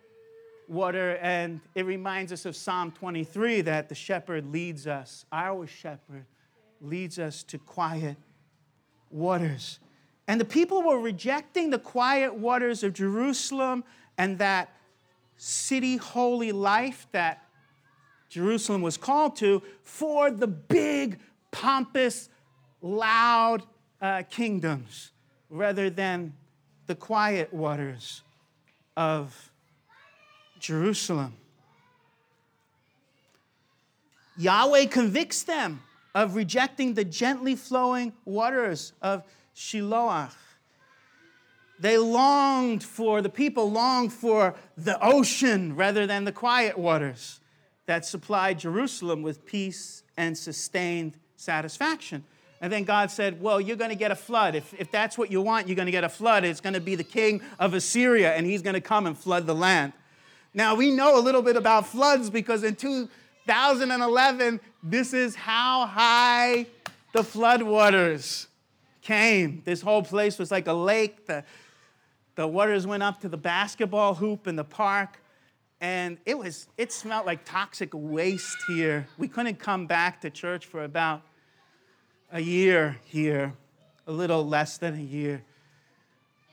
water, 0.67 1.17
and 1.23 1.61
it 1.77 1.87
reminds 1.87 2.33
us 2.33 2.45
of 2.45 2.57
Psalm 2.57 2.91
23 2.91 3.61
that 3.63 3.89
the 3.89 3.95
shepherd 3.95 4.51
leads 4.51 4.89
us, 4.89 5.27
our 5.31 5.67
shepherd 5.67 6.27
leads 6.81 7.19
us 7.19 7.45
to 7.45 7.59
quiet 7.59 8.17
waters. 9.15 9.79
And 10.27 10.41
the 10.41 10.45
people 10.45 10.83
were 10.83 10.99
rejecting 10.99 11.71
the 11.71 11.79
quiet 11.79 12.35
waters 12.35 12.83
of 12.83 12.93
Jerusalem 12.93 13.85
and 14.19 14.39
that 14.39 14.75
city 15.37 15.97
holy 15.97 16.53
life 16.53 17.07
that 17.13 17.45
Jerusalem 18.29 18.83
was 18.83 18.97
called 18.97 19.37
to 19.37 19.63
for 19.83 20.31
the 20.31 20.47
big, 20.47 21.21
pompous, 21.53 22.29
loud 22.83 23.63
uh, 24.01 24.23
kingdoms 24.29 25.13
rather 25.49 25.89
than 25.89 26.33
the 26.87 26.95
quiet 26.95 27.53
waters 27.55 28.23
of 28.97 29.53
Jerusalem. 30.59 31.35
Yahweh 34.37 34.87
convicts 34.87 35.45
them 35.45 35.83
of 36.15 36.37
rejecting 36.37 36.95
the 36.95 37.05
gently 37.05 37.57
flowing 37.57 38.13
waters 38.25 38.93
of 39.03 39.25
Shiloah. 39.55 40.31
They 41.81 41.99
longed 41.99 42.85
for, 42.85 43.21
the 43.21 43.29
people 43.29 43.71
longed 43.71 44.13
for 44.13 44.55
the 44.77 44.99
ocean 45.05 45.75
rather 45.75 46.07
than 46.07 46.25
the 46.25 46.33
quiet 46.33 46.79
waters 46.79 47.41
that 47.87 48.07
supplied 48.07 48.59
Jerusalem 48.61 49.23
with 49.23 49.45
peace 49.45 50.03
and 50.17 50.39
sustained 50.39 51.19
satisfaction. 51.37 52.25
And 52.61 52.73
then 52.73 52.85
God 52.85 53.11
said, 53.11 53.43
Well, 53.43 53.61
you're 53.61 53.77
going 53.77 53.91
to 53.91 53.97
get 53.97 54.11
a 54.11 54.17
flood. 54.17 54.55
If, 54.55 54.73
if 54.81 54.91
that's 54.91 55.19
what 55.19 55.31
you 55.31 55.43
want, 55.43 55.69
you're 55.69 55.77
going 55.77 55.87
to 55.87 55.93
get 55.93 56.05
a 56.05 56.09
flood. 56.09 56.45
It's 56.45 56.61
going 56.61 56.75
to 56.75 56.81
be 56.81 56.95
the 56.95 57.05
king 57.05 57.43
of 57.59 57.75
Assyria, 57.75 58.33
and 58.35 58.47
he's 58.47 58.63
going 58.63 58.75
to 58.75 58.81
come 58.81 59.07
and 59.07 59.19
flood 59.19 59.47
the 59.47 59.55
land. 59.55 59.93
Now, 60.55 60.77
we 60.77 60.91
know 60.91 61.19
a 61.19 61.21
little 61.21 61.43
bit 61.43 61.57
about 61.57 61.87
floods 61.87 62.31
because 62.31 62.63
in 62.63 62.77
2011, 63.47 64.61
this 64.83 65.13
is 65.13 65.35
how 65.35 65.87
high 65.87 66.67
the 67.13 67.21
floodwaters 67.21 68.47
came. 69.03 69.63
This 69.65 69.83
whole 69.83 70.03
place 70.03 70.39
was 70.39 70.51
like 70.51 70.67
a 70.67 70.73
lake. 70.73 71.27
The, 71.27 71.45
the 72.37 72.47
waters 72.47 72.87
went 72.87 73.03
up 73.03 73.21
to 73.21 73.29
the 73.29 73.37
basketball 73.37 74.15
hoop 74.15 74.47
in 74.47 74.57
the 74.57 74.65
park. 74.65 75.21
And 75.81 76.17
it 76.25 76.39
was, 76.39 76.69
it 76.79 76.91
smelled 76.91 77.27
like 77.27 77.45
toxic 77.45 77.91
waste 77.93 78.57
here. 78.67 79.07
We 79.19 79.29
couldn't 79.29 79.59
come 79.59 79.87
back 79.87 80.23
to 80.23 80.31
church 80.31 80.65
for 80.65 80.85
about 80.85 81.21
a 82.33 82.41
year 82.41 82.97
here, 83.05 83.53
a 84.07 84.13
little 84.13 84.47
less 84.47 84.79
than 84.79 84.95
a 84.95 85.03
year. 85.03 85.43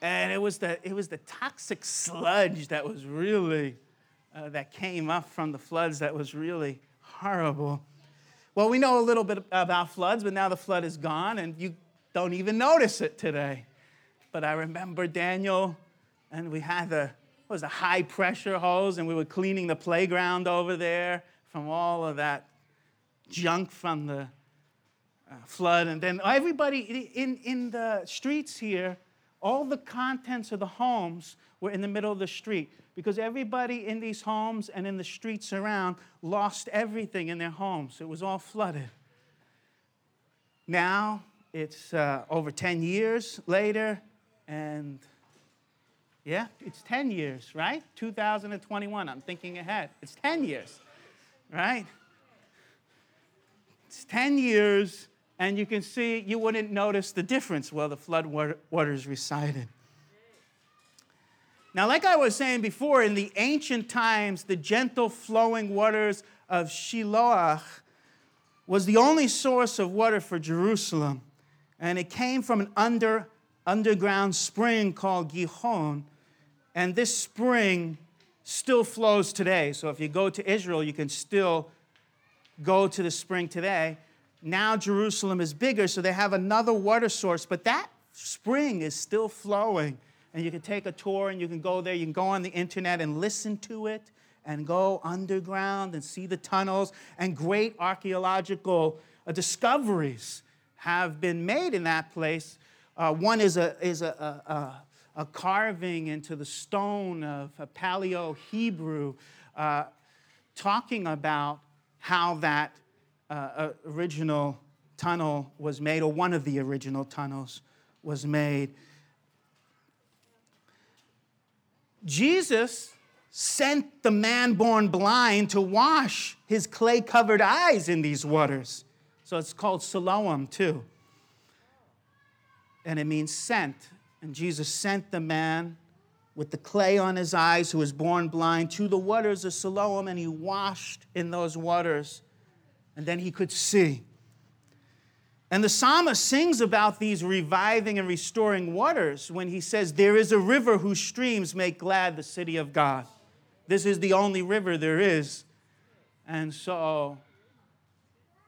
And 0.01 0.31
it 0.33 0.41
was 0.41 0.57
the, 0.57 0.77
it 0.83 0.93
was 0.93 1.07
the 1.07 1.17
toxic 1.19 1.85
sludge 1.85 2.67
that 2.67 2.85
was 2.85 3.05
really 3.05 3.77
uh, 4.35 4.49
that 4.49 4.71
came 4.71 5.09
up 5.09 5.29
from 5.29 5.51
the 5.51 5.57
floods 5.57 5.99
that 5.99 6.13
was 6.13 6.33
really 6.33 6.79
horrible. 7.01 7.81
Well, 8.55 8.69
we 8.69 8.79
know 8.79 8.99
a 8.99 9.01
little 9.01 9.23
bit 9.23 9.43
about 9.51 9.91
floods, 9.91 10.23
but 10.23 10.33
now 10.33 10.49
the 10.49 10.57
flood 10.57 10.83
is 10.83 10.97
gone 10.97 11.37
and 11.39 11.57
you 11.57 11.75
don't 12.13 12.33
even 12.33 12.57
notice 12.57 13.01
it 13.01 13.17
today. 13.17 13.65
But 14.31 14.43
I 14.43 14.53
remember 14.53 15.07
Daniel, 15.07 15.75
and 16.31 16.51
we 16.51 16.61
had 16.61 16.89
the 16.89 17.11
was 17.51 17.63
a 17.63 17.67
high 17.67 18.01
pressure 18.01 18.57
hose, 18.57 18.97
and 18.97 19.05
we 19.05 19.13
were 19.13 19.25
cleaning 19.25 19.67
the 19.67 19.75
playground 19.75 20.47
over 20.47 20.77
there 20.77 21.21
from 21.49 21.67
all 21.67 22.05
of 22.07 22.15
that 22.15 22.47
junk 23.29 23.69
from 23.69 24.07
the 24.07 24.21
uh, 25.29 25.35
flood. 25.45 25.87
And 25.87 26.01
then 26.01 26.21
everybody 26.23 26.79
in, 27.13 27.37
in 27.43 27.71
the 27.71 28.05
streets 28.05 28.57
here, 28.57 28.97
all 29.41 29.65
the 29.65 29.77
contents 29.77 30.51
of 30.51 30.59
the 30.59 30.65
homes 30.65 31.35
were 31.59 31.71
in 31.71 31.81
the 31.81 31.87
middle 31.87 32.11
of 32.11 32.19
the 32.19 32.27
street 32.27 32.71
because 32.95 33.17
everybody 33.17 33.87
in 33.87 33.99
these 33.99 34.21
homes 34.21 34.69
and 34.69 34.85
in 34.85 34.97
the 34.97 35.03
streets 35.03 35.53
around 35.53 35.95
lost 36.21 36.67
everything 36.69 37.29
in 37.29 37.37
their 37.37 37.49
homes. 37.49 38.01
It 38.01 38.07
was 38.07 38.21
all 38.21 38.39
flooded. 38.39 38.89
Now 40.67 41.23
it's 41.53 41.93
uh, 41.93 42.23
over 42.29 42.51
10 42.51 42.81
years 42.81 43.41
later, 43.45 44.01
and 44.47 44.99
yeah, 46.23 46.47
it's 46.65 46.81
10 46.83 47.11
years, 47.11 47.53
right? 47.55 47.83
2021, 47.95 49.09
I'm 49.09 49.21
thinking 49.21 49.57
ahead. 49.57 49.89
It's 50.01 50.15
10 50.21 50.43
years, 50.43 50.79
right? 51.51 51.85
It's 53.87 54.05
10 54.05 54.37
years, 54.37 55.07
and 55.41 55.57
you 55.57 55.65
can 55.65 55.81
see 55.81 56.19
you 56.19 56.37
wouldn't 56.37 56.69
notice 56.69 57.13
the 57.13 57.23
difference 57.23 57.73
where 57.73 57.87
the 57.87 57.97
flood 57.97 58.27
waters 58.27 59.07
resided. 59.07 59.67
Now, 61.73 61.87
like 61.87 62.05
I 62.05 62.15
was 62.15 62.35
saying 62.35 62.61
before, 62.61 63.01
in 63.01 63.15
the 63.15 63.31
ancient 63.35 63.89
times, 63.89 64.43
the 64.43 64.55
gentle 64.55 65.09
flowing 65.09 65.73
waters 65.73 66.21
of 66.47 66.67
Shiloah 66.67 67.59
was 68.67 68.85
the 68.85 68.97
only 68.97 69.27
source 69.27 69.79
of 69.79 69.91
water 69.91 70.21
for 70.21 70.37
Jerusalem. 70.37 71.21
And 71.79 71.97
it 71.97 72.11
came 72.11 72.43
from 72.43 72.61
an 72.61 72.69
under, 72.77 73.27
underground 73.65 74.35
spring 74.35 74.93
called 74.93 75.33
Gihon. 75.33 76.05
And 76.75 76.93
this 76.93 77.17
spring 77.17 77.97
still 78.43 78.83
flows 78.83 79.33
today. 79.33 79.73
So 79.73 79.89
if 79.89 79.99
you 79.99 80.07
go 80.07 80.29
to 80.29 80.47
Israel, 80.51 80.83
you 80.83 80.93
can 80.93 81.09
still 81.09 81.69
go 82.61 82.87
to 82.87 83.01
the 83.01 83.09
spring 83.09 83.47
today. 83.47 83.97
Now 84.41 84.75
Jerusalem 84.75 85.39
is 85.39 85.53
bigger, 85.53 85.87
so 85.87 86.01
they 86.01 86.13
have 86.13 86.33
another 86.33 86.73
water 86.73 87.09
source, 87.09 87.45
but 87.45 87.63
that 87.65 87.87
spring 88.11 88.81
is 88.81 88.95
still 88.95 89.29
flowing 89.29 89.97
and 90.33 90.43
you 90.43 90.51
can 90.51 90.61
take 90.61 90.85
a 90.85 90.91
tour 90.91 91.29
and 91.29 91.41
you 91.41 91.47
can 91.47 91.59
go 91.59 91.81
there. 91.81 91.93
You 91.93 92.05
can 92.05 92.13
go 92.13 92.27
on 92.27 92.41
the 92.41 92.49
internet 92.49 93.01
and 93.01 93.19
listen 93.19 93.57
to 93.59 93.87
it 93.87 94.11
and 94.45 94.65
go 94.65 95.01
underground 95.03 95.93
and 95.93 96.03
see 96.03 96.25
the 96.25 96.37
tunnels. 96.37 96.93
And 97.17 97.35
great 97.35 97.75
archaeological 97.79 98.99
uh, 99.27 99.31
discoveries 99.33 100.43
have 100.75 101.19
been 101.19 101.45
made 101.45 101.73
in 101.73 101.83
that 101.83 102.13
place. 102.13 102.57
Uh, 102.95 103.13
one 103.13 103.41
is 103.41 103.57
a, 103.57 103.75
is 103.81 104.01
a, 104.01 104.41
a, 105.15 105.21
a, 105.21 105.25
carving 105.25 106.07
into 106.07 106.35
the 106.35 106.45
stone 106.45 107.23
of 107.23 107.51
a 107.59 107.67
Paleo 107.67 108.35
Hebrew 108.49 109.15
uh, 109.55 109.85
talking 110.55 111.07
about 111.07 111.59
how 111.99 112.35
that 112.35 112.73
uh, 113.31 113.69
original 113.85 114.59
tunnel 114.97 115.51
was 115.57 115.79
made, 115.81 116.03
or 116.03 116.11
one 116.11 116.33
of 116.33 116.43
the 116.43 116.59
original 116.59 117.05
tunnels 117.05 117.61
was 118.03 118.25
made. 118.25 118.75
Jesus 122.03 122.93
sent 123.29 124.03
the 124.03 124.11
man 124.11 124.53
born 124.53 124.89
blind 124.89 125.49
to 125.51 125.61
wash 125.61 126.37
his 126.45 126.67
clay 126.67 126.99
covered 126.99 127.41
eyes 127.41 127.87
in 127.87 128.01
these 128.01 128.25
waters. 128.25 128.83
So 129.23 129.37
it's 129.37 129.53
called 129.53 129.81
Siloam, 129.81 130.47
too. 130.47 130.83
And 132.85 132.99
it 132.99 133.05
means 133.05 133.33
sent. 133.33 133.75
And 134.21 134.35
Jesus 134.35 134.67
sent 134.67 135.09
the 135.11 135.19
man 135.19 135.77
with 136.35 136.51
the 136.51 136.57
clay 136.57 136.97
on 136.97 137.15
his 137.15 137.33
eyes 137.33 137.71
who 137.71 137.77
was 137.77 137.93
born 137.93 138.27
blind 138.27 138.71
to 138.71 138.87
the 138.87 138.97
waters 138.97 139.45
of 139.45 139.53
Siloam, 139.53 140.07
and 140.07 140.19
he 140.19 140.27
washed 140.27 141.05
in 141.15 141.31
those 141.31 141.55
waters. 141.55 142.21
And 142.95 143.05
then 143.05 143.19
he 143.19 143.31
could 143.31 143.51
see. 143.51 144.03
And 145.49 145.63
the 145.63 145.69
psalmist 145.69 146.23
sings 146.25 146.61
about 146.61 146.99
these 146.99 147.23
reviving 147.23 147.99
and 147.99 148.07
restoring 148.07 148.73
waters 148.73 149.29
when 149.29 149.49
he 149.49 149.59
says, 149.59 149.93
There 149.93 150.15
is 150.15 150.31
a 150.31 150.39
river 150.39 150.77
whose 150.77 150.99
streams 150.99 151.53
make 151.53 151.77
glad 151.77 152.15
the 152.15 152.23
city 152.23 152.55
of 152.55 152.71
God. 152.71 153.05
This 153.67 153.85
is 153.85 153.99
the 153.99 154.13
only 154.13 154.41
river 154.41 154.77
there 154.77 154.99
is. 154.99 155.43
And 156.27 156.53
so 156.53 157.17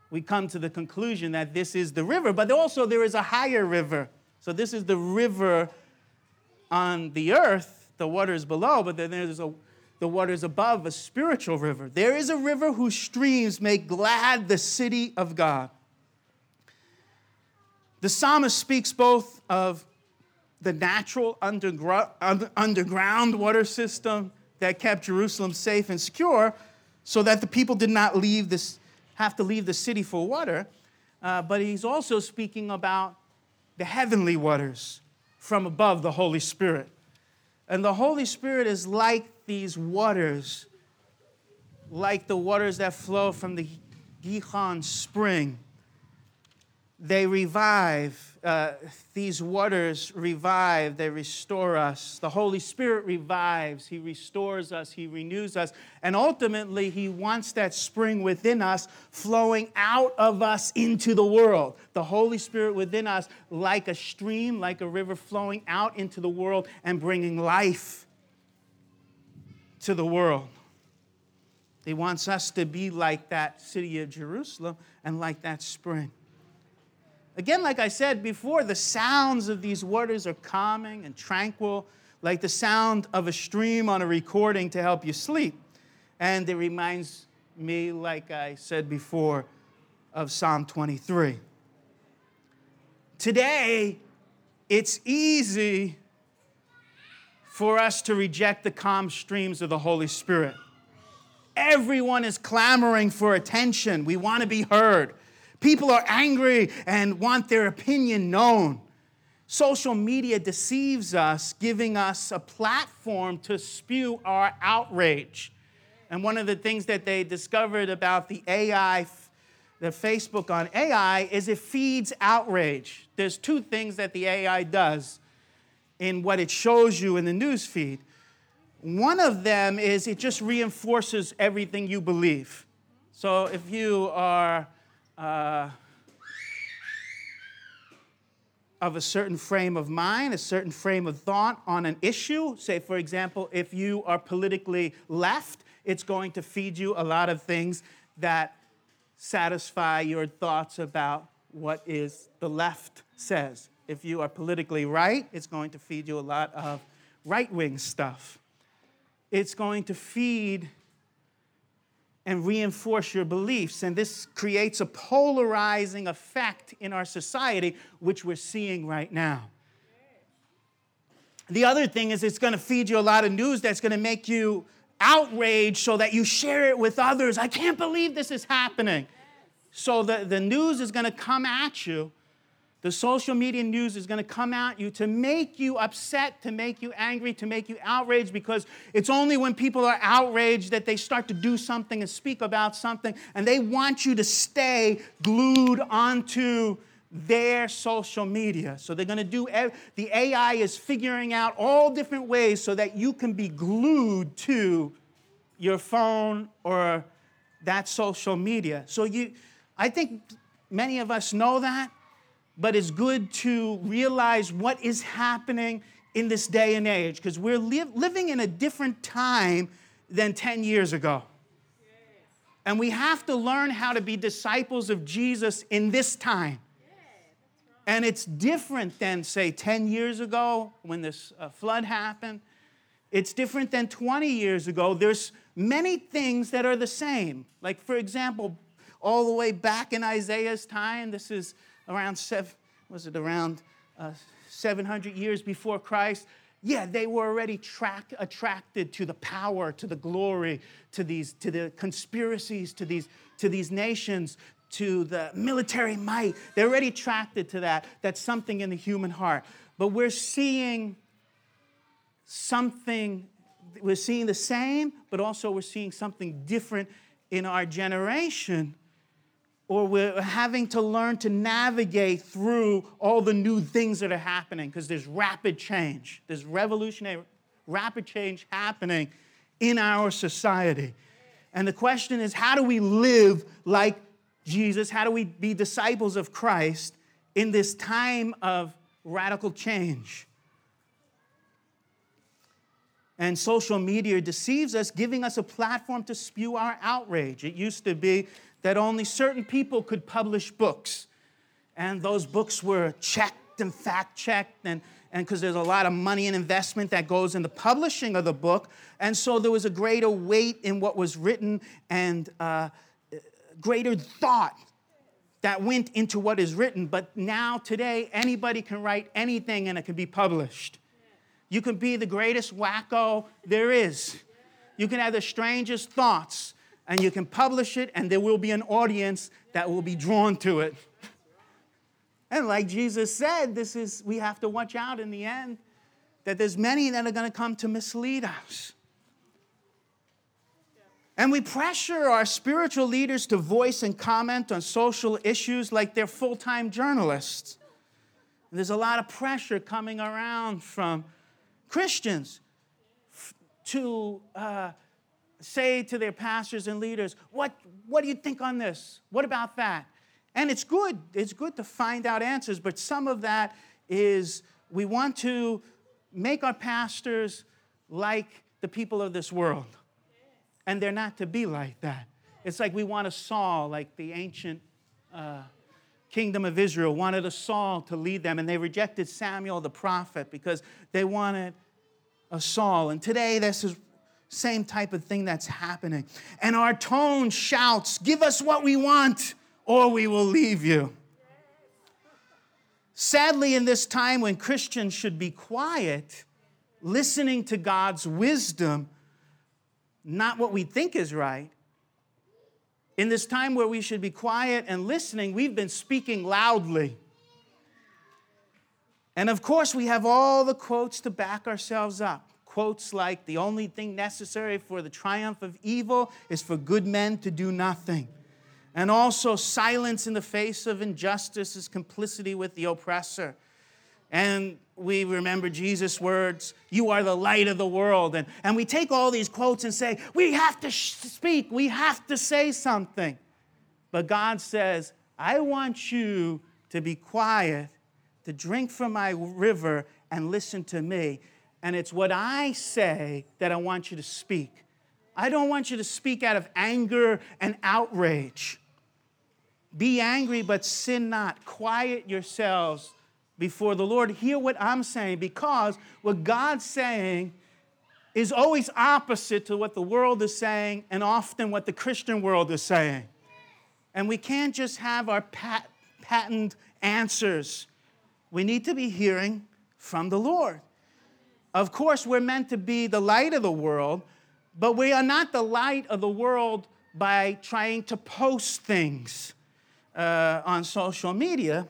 we 0.09 0.21
come 0.21 0.47
to 0.49 0.59
the 0.59 0.69
conclusion 0.69 1.33
that 1.33 1.53
this 1.53 1.75
is 1.75 1.91
the 1.91 2.03
river, 2.03 2.31
but 2.31 2.49
also 2.51 2.85
there 2.85 3.03
is 3.03 3.15
a 3.15 3.21
higher 3.21 3.65
river. 3.65 4.09
So 4.39 4.53
this 4.53 4.73
is 4.73 4.85
the 4.85 4.97
river 4.97 5.69
on 6.69 7.11
the 7.11 7.33
earth, 7.33 7.91
the 7.97 8.07
waters 8.07 8.45
below, 8.45 8.83
but 8.83 8.95
then 8.95 9.11
there's 9.11 9.39
a, 9.39 9.53
the 10.03 10.07
waters 10.09 10.43
above, 10.43 10.85
a 10.85 10.91
spiritual 10.91 11.57
river. 11.57 11.87
There 11.87 12.13
is 12.13 12.29
a 12.29 12.35
river 12.35 12.73
whose 12.73 12.93
streams 12.93 13.61
make 13.61 13.87
glad 13.87 14.49
the 14.49 14.57
city 14.57 15.13
of 15.15 15.33
God. 15.33 15.69
The 18.01 18.09
psalmist 18.09 18.57
speaks 18.57 18.91
both 18.91 19.39
of 19.49 19.85
the 20.61 20.73
natural 20.73 21.37
underground 21.41 23.35
water 23.35 23.63
system 23.63 24.33
that 24.59 24.77
kept 24.77 25.05
Jerusalem 25.05 25.53
safe 25.53 25.89
and 25.89 26.01
secure 26.01 26.53
so 27.05 27.23
that 27.23 27.39
the 27.39 27.47
people 27.47 27.73
did 27.73 27.89
not 27.89 28.17
leave 28.17 28.49
this, 28.49 28.79
have 29.15 29.37
to 29.37 29.43
leave 29.43 29.65
the 29.65 29.73
city 29.73 30.03
for 30.03 30.27
water, 30.27 30.67
uh, 31.21 31.41
but 31.43 31.61
he's 31.61 31.85
also 31.85 32.19
speaking 32.19 32.71
about 32.71 33.15
the 33.77 33.85
heavenly 33.85 34.35
waters 34.35 34.99
from 35.37 35.65
above 35.65 36.01
the 36.01 36.11
Holy 36.11 36.41
Spirit. 36.41 36.89
And 37.73 37.83
the 37.83 37.95
Holy 37.95 38.25
Spirit 38.25 38.67
is 38.67 38.85
like 38.85 39.25
these 39.47 39.75
waters, 39.75 40.67
like 41.89 42.27
the 42.27 42.37
waters 42.37 42.77
that 42.77 42.93
flow 42.93 43.31
from 43.31 43.55
the 43.55 43.67
Gihon 44.21 44.83
spring 44.83 45.57
they 47.03 47.27
revive. 47.27 48.37
Uh, 48.41 48.71
these 49.13 49.41
waters 49.41 50.13
revive, 50.15 50.95
they 50.95 51.09
restore 51.09 51.75
us. 51.75 52.17
The 52.19 52.29
Holy 52.29 52.59
Spirit 52.59 53.05
revives, 53.05 53.87
He 53.87 53.99
restores 53.99 54.71
us, 54.71 54.89
He 54.89 55.07
renews 55.07 55.57
us. 55.57 55.73
And 56.01 56.15
ultimately, 56.15 56.89
He 56.89 57.09
wants 57.09 57.51
that 57.53 57.73
spring 57.73 58.23
within 58.23 58.61
us 58.61 58.87
flowing 59.11 59.69
out 59.75 60.13
of 60.17 60.41
us 60.41 60.71
into 60.75 61.13
the 61.13 61.25
world. 61.25 61.75
The 61.91 62.03
Holy 62.03 62.37
Spirit 62.37 62.73
within 62.73 63.05
us, 63.05 63.27
like 63.49 63.89
a 63.89 63.95
stream, 63.95 64.61
like 64.61 64.79
a 64.79 64.87
river 64.87 65.17
flowing 65.17 65.61
out 65.67 65.97
into 65.99 66.21
the 66.21 66.29
world 66.29 66.69
and 66.85 67.01
bringing 67.01 67.37
life 67.37 68.05
to 69.81 69.93
the 69.93 70.05
world. 70.05 70.47
He 71.83 71.93
wants 71.93 72.29
us 72.29 72.51
to 72.51 72.65
be 72.65 72.89
like 72.89 73.27
that 73.27 73.61
city 73.61 73.99
of 73.99 74.09
Jerusalem 74.09 74.77
and 75.03 75.19
like 75.19 75.41
that 75.41 75.61
spring. 75.61 76.11
Again, 77.35 77.63
like 77.63 77.79
I 77.79 77.87
said 77.87 78.21
before, 78.21 78.63
the 78.63 78.75
sounds 78.75 79.49
of 79.49 79.61
these 79.61 79.83
waters 79.83 80.27
are 80.27 80.35
calming 80.35 81.05
and 81.05 81.15
tranquil, 81.15 81.87
like 82.21 82.41
the 82.41 82.49
sound 82.49 83.07
of 83.13 83.27
a 83.27 83.33
stream 83.33 83.89
on 83.89 84.01
a 84.01 84.07
recording 84.07 84.69
to 84.71 84.81
help 84.81 85.05
you 85.05 85.13
sleep. 85.13 85.59
And 86.19 86.47
it 86.47 86.55
reminds 86.55 87.25
me, 87.57 87.91
like 87.91 88.29
I 88.29 88.55
said 88.55 88.87
before, 88.87 89.45
of 90.13 90.31
Psalm 90.31 90.65
23. 90.65 91.39
Today, 93.17 93.97
it's 94.69 94.99
easy 95.03 95.97
for 97.47 97.79
us 97.79 98.01
to 98.03 98.15
reject 98.15 98.63
the 98.63 98.71
calm 98.71 99.09
streams 99.09 99.61
of 99.61 99.69
the 99.69 99.79
Holy 99.79 100.07
Spirit. 100.07 100.55
Everyone 101.55 102.25
is 102.25 102.37
clamoring 102.37 103.09
for 103.09 103.35
attention. 103.35 104.05
We 104.05 104.17
want 104.17 104.41
to 104.41 104.47
be 104.47 104.63
heard. 104.63 105.13
People 105.63 105.91
are 105.91 106.03
angry 106.09 106.69
and 106.85 107.21
want 107.21 107.47
their 107.47 107.67
opinion 107.67 108.29
known. 108.29 108.81
Social 109.47 109.95
media 109.95 110.37
deceives 110.37 111.15
us, 111.15 111.53
giving 111.53 111.95
us 111.95 112.33
a 112.33 112.39
platform 112.39 113.37
to 113.39 113.57
spew 113.57 114.19
our 114.25 114.53
outrage. 114.61 115.53
And 116.09 116.21
one 116.21 116.37
of 116.37 116.47
the 116.47 116.57
things 116.57 116.85
that 116.87 117.05
they 117.05 117.23
discovered 117.23 117.89
about 117.89 118.27
the 118.27 118.43
AI, 118.45 119.07
the 119.79 119.87
Facebook 119.87 120.51
on 120.51 120.69
AI, 120.75 121.29
is 121.31 121.47
it 121.47 121.59
feeds 121.59 122.11
outrage. 122.19 123.07
There's 123.15 123.37
two 123.37 123.61
things 123.61 123.95
that 123.95 124.11
the 124.11 124.25
AI 124.25 124.63
does 124.63 125.21
in 125.97 126.23
what 126.23 126.41
it 126.41 126.51
shows 126.51 126.99
you 126.99 127.15
in 127.15 127.23
the 127.23 127.31
news 127.31 127.65
feed. 127.65 127.99
One 128.81 129.21
of 129.21 129.45
them 129.45 129.79
is 129.79 130.07
it 130.07 130.19
just 130.19 130.41
reinforces 130.41 131.33
everything 131.39 131.87
you 131.87 132.01
believe. 132.01 132.65
So 133.13 133.45
if 133.45 133.69
you 133.69 134.09
are 134.13 134.67
uh, 135.17 135.69
of 138.81 138.95
a 138.95 139.01
certain 139.01 139.37
frame 139.37 139.77
of 139.77 139.89
mind, 139.89 140.33
a 140.33 140.37
certain 140.37 140.71
frame 140.71 141.07
of 141.07 141.17
thought 141.19 141.61
on 141.65 141.85
an 141.85 141.95
issue. 142.01 142.57
Say, 142.57 142.79
for 142.79 142.97
example, 142.97 143.49
if 143.51 143.73
you 143.73 144.03
are 144.03 144.19
politically 144.19 144.93
left, 145.07 145.63
it's 145.85 146.03
going 146.03 146.31
to 146.33 146.41
feed 146.41 146.77
you 146.77 146.93
a 146.97 147.03
lot 147.03 147.29
of 147.29 147.41
things 147.41 147.81
that 148.17 148.55
satisfy 149.17 150.01
your 150.01 150.27
thoughts 150.27 150.79
about 150.79 151.29
what 151.51 151.81
is 151.85 152.29
the 152.39 152.49
left 152.49 153.03
says. 153.15 153.69
If 153.87 154.03
you 154.03 154.21
are 154.21 154.27
politically 154.27 154.85
right, 154.85 155.27
it's 155.31 155.47
going 155.47 155.69
to 155.71 155.79
feed 155.79 156.07
you 156.07 156.19
a 156.19 156.21
lot 156.21 156.53
of 156.53 156.81
right 157.23 157.51
wing 157.53 157.77
stuff. 157.77 158.37
It's 159.31 159.55
going 159.55 159.85
to 159.85 159.93
feed 159.93 160.69
and 162.25 162.45
reinforce 162.45 163.13
your 163.13 163.25
beliefs. 163.25 163.83
And 163.83 163.95
this 163.95 164.25
creates 164.27 164.79
a 164.81 164.85
polarizing 164.85 166.07
effect 166.07 166.73
in 166.79 166.93
our 166.93 167.05
society, 167.05 167.75
which 167.99 168.23
we're 168.23 168.35
seeing 168.35 168.87
right 168.87 169.11
now. 169.11 169.49
The 171.49 171.65
other 171.65 171.87
thing 171.87 172.11
is, 172.11 172.23
it's 172.23 172.39
going 172.39 172.53
to 172.53 172.59
feed 172.59 172.89
you 172.89 172.97
a 172.97 173.01
lot 173.01 173.25
of 173.25 173.31
news 173.31 173.61
that's 173.61 173.81
going 173.81 173.91
to 173.91 173.97
make 173.97 174.29
you 174.29 174.65
outraged 175.01 175.77
so 175.77 175.97
that 175.97 176.13
you 176.13 176.23
share 176.23 176.69
it 176.69 176.77
with 176.77 176.97
others. 176.97 177.37
I 177.37 177.47
can't 177.47 177.77
believe 177.77 178.15
this 178.15 178.31
is 178.31 178.45
happening. 178.45 179.07
So 179.71 180.03
the, 180.03 180.23
the 180.23 180.39
news 180.39 180.79
is 180.79 180.91
going 180.91 181.05
to 181.05 181.11
come 181.11 181.45
at 181.45 181.85
you 181.85 182.11
the 182.83 182.91
social 182.91 183.33
media 183.33 183.63
news 183.63 183.95
is 183.95 184.05
going 184.05 184.17
to 184.17 184.25
come 184.25 184.53
at 184.53 184.77
you 184.77 184.91
to 184.91 185.07
make 185.07 185.57
you 185.57 185.77
upset, 185.77 186.41
to 186.43 186.51
make 186.51 186.81
you 186.81 186.91
angry, 186.97 187.33
to 187.33 187.45
make 187.45 187.69
you 187.69 187.77
outraged, 187.81 188.33
because 188.33 188.67
it's 188.93 189.09
only 189.09 189.37
when 189.37 189.55
people 189.55 189.85
are 189.85 189.97
outraged 190.01 190.69
that 190.71 190.85
they 190.85 190.97
start 190.97 191.29
to 191.29 191.33
do 191.33 191.57
something 191.57 192.01
and 192.01 192.09
speak 192.09 192.41
about 192.41 192.75
something, 192.75 193.15
and 193.35 193.47
they 193.47 193.59
want 193.59 194.05
you 194.05 194.13
to 194.15 194.23
stay 194.23 194.99
glued 195.21 195.79
onto 195.89 196.75
their 197.09 197.69
social 197.69 198.25
media. 198.25 198.77
So 198.77 198.93
they're 198.93 199.05
going 199.05 199.17
to 199.17 199.23
do, 199.23 199.47
the 199.95 200.09
AI 200.13 200.55
is 200.55 200.75
figuring 200.75 201.31
out 201.31 201.55
all 201.57 201.89
different 201.89 202.27
ways 202.27 202.61
so 202.61 202.75
that 202.75 202.97
you 202.97 203.13
can 203.13 203.31
be 203.31 203.47
glued 203.47 204.35
to 204.37 204.91
your 205.57 205.77
phone 205.77 206.49
or 206.65 207.05
that 207.63 207.87
social 207.87 208.35
media. 208.35 208.83
So 208.87 209.05
you, 209.05 209.31
I 209.77 209.87
think 209.87 210.21
many 210.69 210.99
of 210.99 211.11
us 211.11 211.31
know 211.31 211.61
that 211.61 211.89
but 212.57 212.75
it's 212.75 212.91
good 212.91 213.31
to 213.33 213.77
realize 213.77 214.51
what 214.51 214.81
is 214.81 215.01
happening 215.01 215.83
in 216.13 216.27
this 216.27 216.47
day 216.47 216.75
and 216.75 216.87
age 216.87 217.17
because 217.17 217.39
we're 217.39 217.57
li- 217.57 217.83
living 217.95 218.29
in 218.29 218.39
a 218.39 218.47
different 218.47 219.01
time 219.01 219.69
than 220.09 220.33
10 220.33 220.63
years 220.63 220.93
ago. 220.93 221.23
And 222.65 222.79
we 222.79 222.91
have 222.91 223.25
to 223.25 223.35
learn 223.35 223.71
how 223.71 223.93
to 223.93 224.01
be 224.01 224.15
disciples 224.15 224.89
of 224.89 225.03
Jesus 225.03 225.63
in 225.69 225.91
this 225.91 226.15
time. 226.15 226.59
And 227.85 228.05
it's 228.05 228.23
different 228.23 228.97
than, 228.99 229.23
say, 229.23 229.51
10 229.51 229.89
years 229.89 230.21
ago 230.21 230.73
when 230.83 231.01
this 231.01 231.33
uh, 231.37 231.49
flood 231.49 231.83
happened. 231.83 232.39
It's 233.11 233.33
different 233.33 233.71
than 233.71 233.89
20 233.89 234.27
years 234.27 234.69
ago. 234.69 234.93
There's 234.93 235.33
many 235.55 235.97
things 235.97 236.51
that 236.51 236.65
are 236.65 236.77
the 236.77 236.87
same. 236.87 237.45
Like, 237.61 237.81
for 237.81 237.97
example, 237.97 238.57
all 239.01 239.27
the 239.27 239.33
way 239.33 239.51
back 239.51 239.91
in 239.91 240.01
Isaiah's 240.01 240.65
time, 240.65 241.11
this 241.11 241.29
is 241.29 241.55
around, 241.87 242.17
seven, 242.17 242.51
was 242.89 243.07
it 243.07 243.15
around 243.15 243.61
uh, 243.99 244.11
700 244.49 245.15
years 245.15 245.41
before 245.41 245.79
Christ? 245.79 246.27
Yeah, 246.61 246.85
they 246.85 247.07
were 247.07 247.27
already 247.27 247.57
track, 247.57 248.13
attracted 248.19 248.93
to 248.93 249.05
the 249.05 249.15
power, 249.15 249.73
to 249.73 249.85
the 249.85 249.97
glory, 249.97 250.61
to 250.93 251.03
these, 251.03 251.33
to 251.33 251.51
the 251.51 251.73
conspiracies, 251.75 252.73
to 252.73 252.85
these, 252.85 253.09
to 253.39 253.49
these 253.49 253.69
nations, 253.69 254.37
to 254.71 255.03
the 255.03 255.29
military 255.35 255.97
might. 255.97 256.35
They're 256.55 256.67
already 256.67 256.87
attracted 256.87 257.49
to 257.49 257.59
that. 257.61 257.85
That's 258.01 258.21
something 258.21 258.61
in 258.61 258.69
the 258.69 258.75
human 258.77 259.11
heart. 259.11 259.43
But 259.77 259.89
we're 259.89 260.09
seeing 260.09 260.95
something, 262.25 263.27
we're 263.81 263.95
seeing 263.95 264.25
the 264.25 264.33
same, 264.33 264.93
but 265.09 265.19
also 265.19 265.51
we're 265.51 265.61
seeing 265.61 265.91
something 265.91 266.43
different 266.45 266.89
in 267.29 267.45
our 267.45 267.65
generation. 267.65 268.75
Or 269.73 269.87
we're 269.87 270.21
having 270.21 270.67
to 270.67 270.81
learn 270.81 271.17
to 271.17 271.29
navigate 271.29 272.21
through 272.21 272.85
all 272.99 273.21
the 273.21 273.33
new 273.33 273.59
things 273.59 274.01
that 274.01 274.11
are 274.11 274.19
happening 274.19 274.69
because 274.69 274.87
there's 274.87 275.07
rapid 275.07 275.57
change. 275.57 276.21
There's 276.27 276.45
revolutionary, 276.45 277.23
rapid 277.65 278.05
change 278.05 278.45
happening 278.51 279.09
in 279.59 279.79
our 279.79 280.11
society. 280.11 280.93
And 281.55 281.67
the 281.67 281.73
question 281.73 282.19
is 282.19 282.33
how 282.33 282.53
do 282.53 282.61
we 282.61 282.79
live 282.79 283.45
like 283.65 283.99
Jesus? 284.45 284.91
How 284.91 285.05
do 285.05 285.09
we 285.09 285.23
be 285.23 285.55
disciples 285.55 286.17
of 286.17 286.31
Christ 286.31 286.95
in 287.33 287.49
this 287.49 287.73
time 287.73 288.35
of 288.43 288.75
radical 289.03 289.49
change? 289.49 290.27
And 293.17 293.39
social 293.39 293.79
media 293.79 294.21
deceives 294.21 294.75
us, 294.75 294.91
giving 294.91 295.23
us 295.23 295.37
a 295.39 295.43
platform 295.43 296.03
to 296.03 296.13
spew 296.13 296.57
our 296.57 296.77
outrage. 296.79 297.43
It 297.43 297.55
used 297.55 297.85
to 297.85 297.95
be 297.95 298.27
that 298.63 298.77
only 298.77 299.03
certain 299.03 299.45
people 299.45 299.83
could 299.83 300.05
publish 300.07 300.51
books, 300.51 301.07
and 301.77 302.01
those 302.01 302.25
books 302.25 302.63
were 302.63 302.93
checked 302.99 303.61
and 303.61 303.73
fact 303.73 304.17
checked, 304.17 304.65
and 304.65 304.81
because 305.13 305.41
there's 305.41 305.55
a 305.55 305.61
lot 305.61 305.85
of 305.85 305.93
money 305.93 306.25
and 306.25 306.35
investment 306.35 306.89
that 306.89 307.07
goes 307.07 307.35
in 307.35 307.43
the 307.43 307.49
publishing 307.49 308.15
of 308.15 308.25
the 308.25 308.33
book. 308.33 308.69
And 308.99 309.15
so 309.15 309.37
there 309.37 309.51
was 309.51 309.63
a 309.63 309.69
greater 309.69 310.09
weight 310.09 310.59
in 310.63 310.79
what 310.79 310.97
was 310.97 311.15
written 311.15 311.61
and 311.89 312.29
uh, 312.39 312.69
greater 313.61 313.95
thought 313.95 314.55
that 315.41 315.61
went 315.61 315.91
into 315.93 316.19
what 316.19 316.39
is 316.39 316.55
written. 316.55 316.87
But 316.87 317.15
now, 317.15 317.59
today, 317.59 318.09
anybody 318.11 318.63
can 318.63 318.81
write 318.81 319.11
anything 319.13 319.67
and 319.67 319.77
it 319.77 319.83
can 319.83 319.93
be 319.93 320.07
published. 320.07 320.79
You 321.49 321.61
can 321.61 321.75
be 321.75 321.95
the 321.95 322.07
greatest 322.07 322.57
wacko 322.57 323.25
there 323.45 323.71
is. 323.71 324.17
You 324.77 324.87
can 324.87 324.99
have 324.99 325.13
the 325.13 325.21
strangest 325.21 325.91
thoughts 325.91 326.52
and 326.87 327.01
you 327.01 327.11
can 327.11 327.25
publish 327.25 327.77
it, 327.77 327.91
and 327.95 328.09
there 328.09 328.19
will 328.19 328.37
be 328.37 328.51
an 328.51 328.61
audience 328.63 329.31
that 329.53 329.69
will 329.69 329.81
be 329.81 329.95
drawn 329.95 330.35
to 330.37 330.59
it. 330.59 330.75
And 332.29 332.47
like 332.47 332.67
Jesus 332.67 333.15
said, 333.15 333.53
this 333.55 333.75
is 333.75 334.01
we 334.05 334.17
have 334.17 334.39
to 334.39 334.49
watch 334.49 334.75
out 334.75 334.99
in 334.99 335.11
the 335.11 335.23
end 335.23 335.59
that 336.23 336.37
there's 336.37 336.57
many 336.57 336.89
that 336.89 337.05
are 337.05 337.11
going 337.11 337.29
to 337.29 337.35
come 337.35 337.55
to 337.57 337.67
mislead 337.67 338.25
us. 338.25 338.73
And 341.15 341.31
we 341.31 341.41
pressure 341.41 342.09
our 342.09 342.25
spiritual 342.25 342.87
leaders 342.87 343.27
to 343.27 343.37
voice 343.37 343.83
and 343.83 343.95
comment 343.95 344.51
on 344.51 344.61
social 344.61 345.19
issues 345.23 345.71
like 345.71 345.93
they're 345.93 346.07
full 346.07 346.35
time 346.35 346.71
journalists. 346.71 347.59
And 348.49 348.57
there's 348.57 348.71
a 348.71 348.77
lot 348.77 348.99
of 348.99 349.07
pressure 349.07 349.59
coming 349.59 349.99
around 349.99 350.63
from 350.63 351.05
Christians 351.69 352.39
to 353.65 354.21
uh, 354.35 354.71
say 355.43 355.83
to 355.83 355.97
their 355.97 356.11
pastors 356.11 356.67
and 356.67 356.79
leaders, 356.79 357.15
what, 357.31 357.53
what 357.87 358.01
do 358.01 358.07
you 358.07 358.15
think 358.15 358.41
on 358.41 358.57
this? 358.57 359.01
What 359.09 359.25
about 359.25 359.57
that? 359.57 359.85
And 360.35 360.49
it's 360.49 360.63
good. 360.63 360.97
It's 361.13 361.33
good 361.33 361.55
to 361.57 361.63
find 361.63 362.05
out 362.05 362.23
answers, 362.23 362.59
but 362.59 362.79
some 362.79 363.07
of 363.07 363.21
that 363.21 363.55
is 363.87 364.43
we 364.69 364.85
want 364.85 365.15
to 365.17 365.61
make 366.11 366.43
our 366.43 366.53
pastors 366.53 367.43
like 367.89 368.43
the 368.61 368.67
people 368.67 369.01
of 369.01 369.13
this 369.13 369.31
world. 369.31 369.77
And 370.65 370.81
they're 370.81 370.91
not 370.91 371.17
to 371.17 371.25
be 371.25 371.45
like 371.45 371.79
that. 371.81 372.07
It's 372.43 372.59
like 372.59 372.73
we 372.73 372.83
want 372.83 373.07
a 373.07 373.11
Saul, 373.11 373.69
like 373.69 373.95
the 373.95 374.13
ancient 374.13 374.61
uh, 375.13 375.43
kingdom 376.09 376.45
of 376.45 376.57
Israel 376.57 376.95
wanted 376.95 377.25
a 377.25 377.31
Saul 377.31 377.81
to 377.81 377.95
lead 377.95 378.23
them, 378.23 378.39
and 378.39 378.47
they 378.47 378.57
rejected 378.57 379.07
Samuel 379.07 379.61
the 379.61 379.69
prophet 379.69 380.31
because 380.31 380.63
they 380.91 381.03
wanted 381.03 381.53
a 382.31 382.39
Saul. 382.39 382.89
And 382.89 383.01
today, 383.01 383.39
this 383.39 383.63
is 383.63 383.75
same 384.33 384.65
type 384.65 384.93
of 384.93 385.03
thing 385.03 385.25
that's 385.25 385.47
happening. 385.47 386.05
And 386.41 386.55
our 386.55 386.73
tone 386.73 387.29
shouts, 387.29 387.97
Give 387.97 388.21
us 388.21 388.41
what 388.41 388.63
we 388.63 388.75
want, 388.75 389.35
or 389.65 389.89
we 389.89 390.07
will 390.07 390.25
leave 390.25 390.65
you. 390.65 390.93
Sadly, 392.93 393.55
in 393.55 393.65
this 393.65 393.85
time 393.85 394.21
when 394.21 394.35
Christians 394.35 394.93
should 394.93 395.17
be 395.17 395.31
quiet, 395.31 396.25
listening 396.81 397.43
to 397.45 397.57
God's 397.57 398.05
wisdom, 398.05 398.89
not 400.03 400.37
what 400.37 400.51
we 400.51 400.63
think 400.63 400.95
is 400.95 401.13
right, 401.13 401.49
in 402.97 403.09
this 403.09 403.25
time 403.25 403.55
where 403.55 403.67
we 403.67 403.81
should 403.81 404.01
be 404.01 404.11
quiet 404.11 404.65
and 404.67 404.85
listening, 404.85 405.33
we've 405.33 405.55
been 405.55 405.69
speaking 405.69 406.23
loudly. 406.23 406.95
And 409.15 409.29
of 409.29 409.41
course, 409.41 409.73
we 409.73 409.87
have 409.87 410.05
all 410.05 410.43
the 410.43 410.53
quotes 410.53 411.01
to 411.01 411.09
back 411.09 411.47
ourselves 411.47 412.01
up. 412.01 412.32
Quotes 412.53 412.93
like, 412.93 413.25
the 413.25 413.37
only 413.37 413.65
thing 413.65 413.95
necessary 413.95 414.59
for 414.59 414.83
the 414.83 414.89
triumph 414.89 415.41
of 415.41 415.57
evil 415.63 416.11
is 416.29 416.43
for 416.43 416.55
good 416.55 416.85
men 416.85 417.17
to 417.17 417.31
do 417.31 417.51
nothing. 417.51 418.07
And 418.75 418.91
also, 418.91 419.35
silence 419.35 420.05
in 420.05 420.13
the 420.13 420.21
face 420.21 420.67
of 420.67 420.79
injustice 420.79 421.55
is 421.55 421.67
complicity 421.67 422.35
with 422.35 422.53
the 422.53 422.65
oppressor. 422.65 423.35
And 424.11 424.59
we 424.75 425.03
remember 425.03 425.49
Jesus' 425.49 425.99
words, 425.99 426.53
You 426.69 426.91
are 426.91 427.01
the 427.01 427.17
light 427.17 427.47
of 427.47 427.57
the 427.57 427.65
world. 427.65 428.15
And, 428.15 428.27
and 428.43 428.55
we 428.55 428.65
take 428.65 428.91
all 428.91 429.09
these 429.09 429.29
quotes 429.29 429.63
and 429.63 429.73
say, 429.73 429.97
We 430.13 430.33
have 430.33 430.59
to 430.59 430.69
speak, 430.69 431.47
we 431.49 431.69
have 431.69 432.05
to 432.05 432.17
say 432.17 432.51
something. 432.51 433.17
But 433.89 434.05
God 434.05 434.39
says, 434.39 434.93
I 435.17 435.39
want 435.39 435.91
you 435.91 436.39
to 436.69 436.81
be 436.81 436.93
quiet, 436.93 437.69
to 438.25 438.31
drink 438.31 438.69
from 438.69 438.93
my 438.93 439.09
river, 439.17 439.87
and 440.11 440.29
listen 440.29 440.63
to 440.65 440.83
me 440.83 441.19
and 441.63 441.77
it's 441.77 441.93
what 441.93 442.11
I 442.11 442.51
say 442.51 443.25
that 443.39 443.53
I 443.53 443.55
want 443.55 443.89
you 443.89 443.97
to 443.97 444.03
speak. 444.03 444.51
I 445.15 445.29
don't 445.29 445.47
want 445.47 445.71
you 445.71 445.77
to 445.77 445.83
speak 445.83 446.21
out 446.21 446.35
of 446.35 446.47
anger 446.57 447.21
and 447.39 447.55
outrage. 447.63 448.59
Be 449.75 450.01
angry, 450.01 450.41
but 450.41 450.65
sin 450.65 451.09
not. 451.09 451.43
Quiet 451.45 452.09
yourselves 452.09 452.91
before 453.39 453.75
the 453.75 453.85
Lord. 453.85 454.11
Hear 454.11 454.37
what 454.37 454.57
I'm 454.59 454.83
saying 454.83 455.19
because 455.19 455.77
what 456.01 456.25
God's 456.25 456.65
saying 456.65 457.33
is 458.13 458.33
always 458.33 458.69
opposite 458.75 459.45
to 459.45 459.55
what 459.55 459.73
the 459.73 459.81
world 459.81 460.21
is 460.21 460.37
saying 460.37 460.83
and 460.91 461.01
often 461.01 461.49
what 461.49 461.65
the 461.65 461.73
Christian 461.73 462.21
world 462.21 462.51
is 462.51 462.61
saying. 462.61 463.07
And 463.95 464.09
we 464.09 464.17
can't 464.17 464.53
just 464.53 464.77
have 464.77 465.07
our 465.07 465.21
pat- 465.21 465.69
patent 466.01 466.57
answers. 466.81 467.67
We 468.31 468.43
need 468.43 468.65
to 468.65 468.75
be 468.75 468.89
hearing 468.89 469.45
from 469.77 470.09
the 470.09 470.19
Lord. 470.19 470.59
Of 471.53 471.71
course, 471.71 472.07
we're 472.07 472.19
meant 472.19 472.49
to 472.49 472.57
be 472.57 472.87
the 472.87 472.99
light 472.99 473.33
of 473.33 473.43
the 473.43 473.51
world, 473.51 474.01
but 474.57 474.73
we 474.73 474.91
are 474.91 475.03
not 475.03 475.31
the 475.31 475.43
light 475.43 475.85
of 475.87 476.01
the 476.01 476.09
world 476.09 476.67
by 476.95 477.37
trying 477.41 477.83
to 477.83 477.97
post 477.97 478.61
things 478.61 479.33
uh, 479.95 480.41
on 480.45 480.63
social 480.63 481.13
media. 481.13 481.67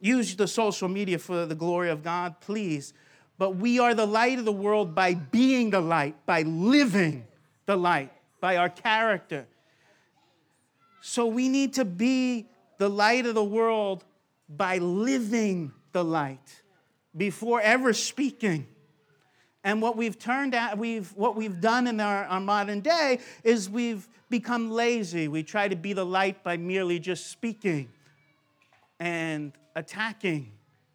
Use 0.00 0.36
the 0.36 0.46
social 0.46 0.88
media 0.88 1.18
for 1.18 1.46
the 1.46 1.54
glory 1.54 1.90
of 1.90 2.02
God, 2.02 2.40
please. 2.40 2.92
But 3.38 3.56
we 3.56 3.78
are 3.78 3.94
the 3.94 4.06
light 4.06 4.38
of 4.38 4.44
the 4.44 4.52
world 4.52 4.94
by 4.94 5.14
being 5.14 5.70
the 5.70 5.80
light, 5.80 6.14
by 6.24 6.42
living 6.42 7.26
the 7.66 7.76
light, 7.76 8.12
by 8.40 8.56
our 8.56 8.68
character. 8.68 9.46
So 11.00 11.26
we 11.26 11.48
need 11.48 11.74
to 11.74 11.84
be 11.84 12.48
the 12.78 12.88
light 12.88 13.26
of 13.26 13.34
the 13.34 13.44
world 13.44 14.04
by 14.48 14.78
living 14.78 15.72
the 15.92 16.04
light 16.04 16.62
before 17.16 17.60
ever 17.60 17.92
speaking. 17.92 18.66
And 19.66 19.82
what 19.82 19.96
we've 19.96 20.16
turned 20.16 20.54
out, 20.54 20.78
we've, 20.78 21.12
what 21.16 21.34
we've 21.34 21.60
done 21.60 21.88
in 21.88 21.98
our, 21.98 22.24
our 22.26 22.38
modern 22.38 22.78
day 22.78 23.18
is 23.42 23.68
we've 23.68 24.06
become 24.30 24.70
lazy. 24.70 25.26
We 25.26 25.42
try 25.42 25.66
to 25.66 25.74
be 25.74 25.92
the 25.92 26.06
light 26.06 26.44
by 26.44 26.56
merely 26.56 27.00
just 27.00 27.32
speaking 27.32 27.88
and 29.00 29.52
attacking 29.74 30.52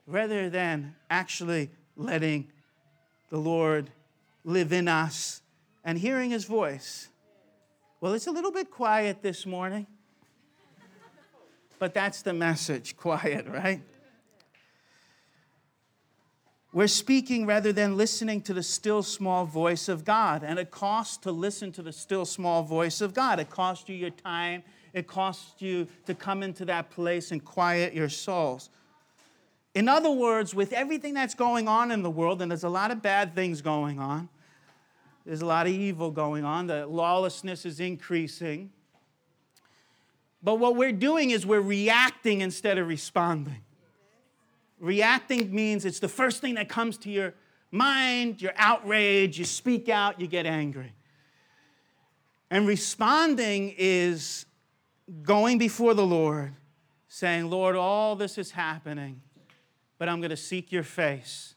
rather 0.08 0.50
than 0.50 0.96
actually 1.10 1.70
letting 1.98 2.48
the 3.30 3.40
Lord 3.40 3.92
live 4.46 4.72
in 4.72 4.88
us 4.88 5.42
and 5.84 5.98
hearing 5.98 6.32
his 6.32 6.46
voice. 6.46 7.10
Well, 8.00 8.14
it's 8.14 8.28
a 8.28 8.32
little 8.32 8.54
bit 8.54 8.72
quiet 8.72 9.22
this 9.22 9.46
morning, 9.46 9.86
but 11.78 11.94
that's 11.94 12.22
the 12.22 12.34
message 12.34 12.96
quiet, 12.96 13.48
right? 13.50 13.82
We're 16.74 16.88
speaking 16.88 17.46
rather 17.46 17.74
than 17.74 17.98
listening 17.98 18.42
to 18.44 18.54
the 18.54 18.64
still 18.64 19.04
small 19.04 19.46
voice 19.46 19.90
of 19.90 20.06
God. 20.06 20.44
And 20.44 20.58
it 20.58 20.72
costs 20.72 21.18
to 21.18 21.32
listen 21.32 21.72
to 21.74 21.82
the 21.82 21.92
still 21.92 22.26
small 22.26 22.64
voice 22.64 23.02
of 23.02 23.14
God. 23.14 23.40
It 23.40 23.50
costs 23.50 23.90
you 23.90 23.96
your 23.96 24.10
time, 24.10 24.64
it 24.94 25.06
costs 25.06 25.62
you 25.62 25.88
to 26.06 26.16
come 26.16 26.44
into 26.44 26.64
that 26.66 26.90
place 26.90 27.32
and 27.32 27.44
quiet 27.44 27.94
your 27.94 28.10
souls. 28.10 28.70
In 29.74 29.88
other 29.88 30.12
words, 30.12 30.54
with 30.54 30.74
everything 30.74 31.14
that's 31.14 31.36
going 31.36 31.68
on 31.68 31.92
in 31.92 32.04
the 32.04 32.10
world, 32.10 32.42
and 32.42 32.52
there's 32.52 32.64
a 32.64 32.70
lot 32.70 32.92
of 32.92 33.02
bad 33.02 33.36
things 33.36 33.62
going 33.62 34.00
on, 34.00 34.28
there's 35.26 35.42
a 35.42 35.46
lot 35.46 35.68
of 35.68 35.74
evil 35.74 36.12
going 36.12 36.44
on, 36.44 36.68
the 36.68 36.86
lawlessness 36.88 37.66
is 37.66 37.80
increasing. 37.80 38.70
But 40.44 40.56
what 40.56 40.76
we're 40.76 40.92
doing 40.92 41.30
is 41.30 41.46
we're 41.46 41.62
reacting 41.62 42.42
instead 42.42 42.78
of 42.78 42.88
responding. 42.88 43.62
Reacting 44.82 45.54
means 45.54 45.86
it's 45.86 46.00
the 46.00 46.10
first 46.10 46.42
thing 46.42 46.56
that 46.56 46.68
comes 46.68 46.98
to 46.98 47.12
your 47.12 47.36
mind, 47.70 48.42
you're 48.42 48.52
outraged, 48.58 49.38
you 49.38 49.46
speak 49.46 49.90
out, 49.90 50.20
you 50.20 50.26
get 50.26 50.48
angry. 50.48 50.92
And 52.50 52.68
responding 52.68 53.76
is 53.78 54.48
going 55.22 55.60
before 55.60 55.94
the 55.94 56.06
Lord, 56.06 56.56
saying, 57.08 57.48
Lord, 57.48 57.76
all 57.76 58.16
this 58.16 58.40
is 58.40 58.50
happening, 58.50 59.22
but 60.00 60.10
I'm 60.10 60.20
going 60.20 60.32
to 60.32 60.38
seek 60.38 60.72
your 60.72 60.84
face. 60.84 61.54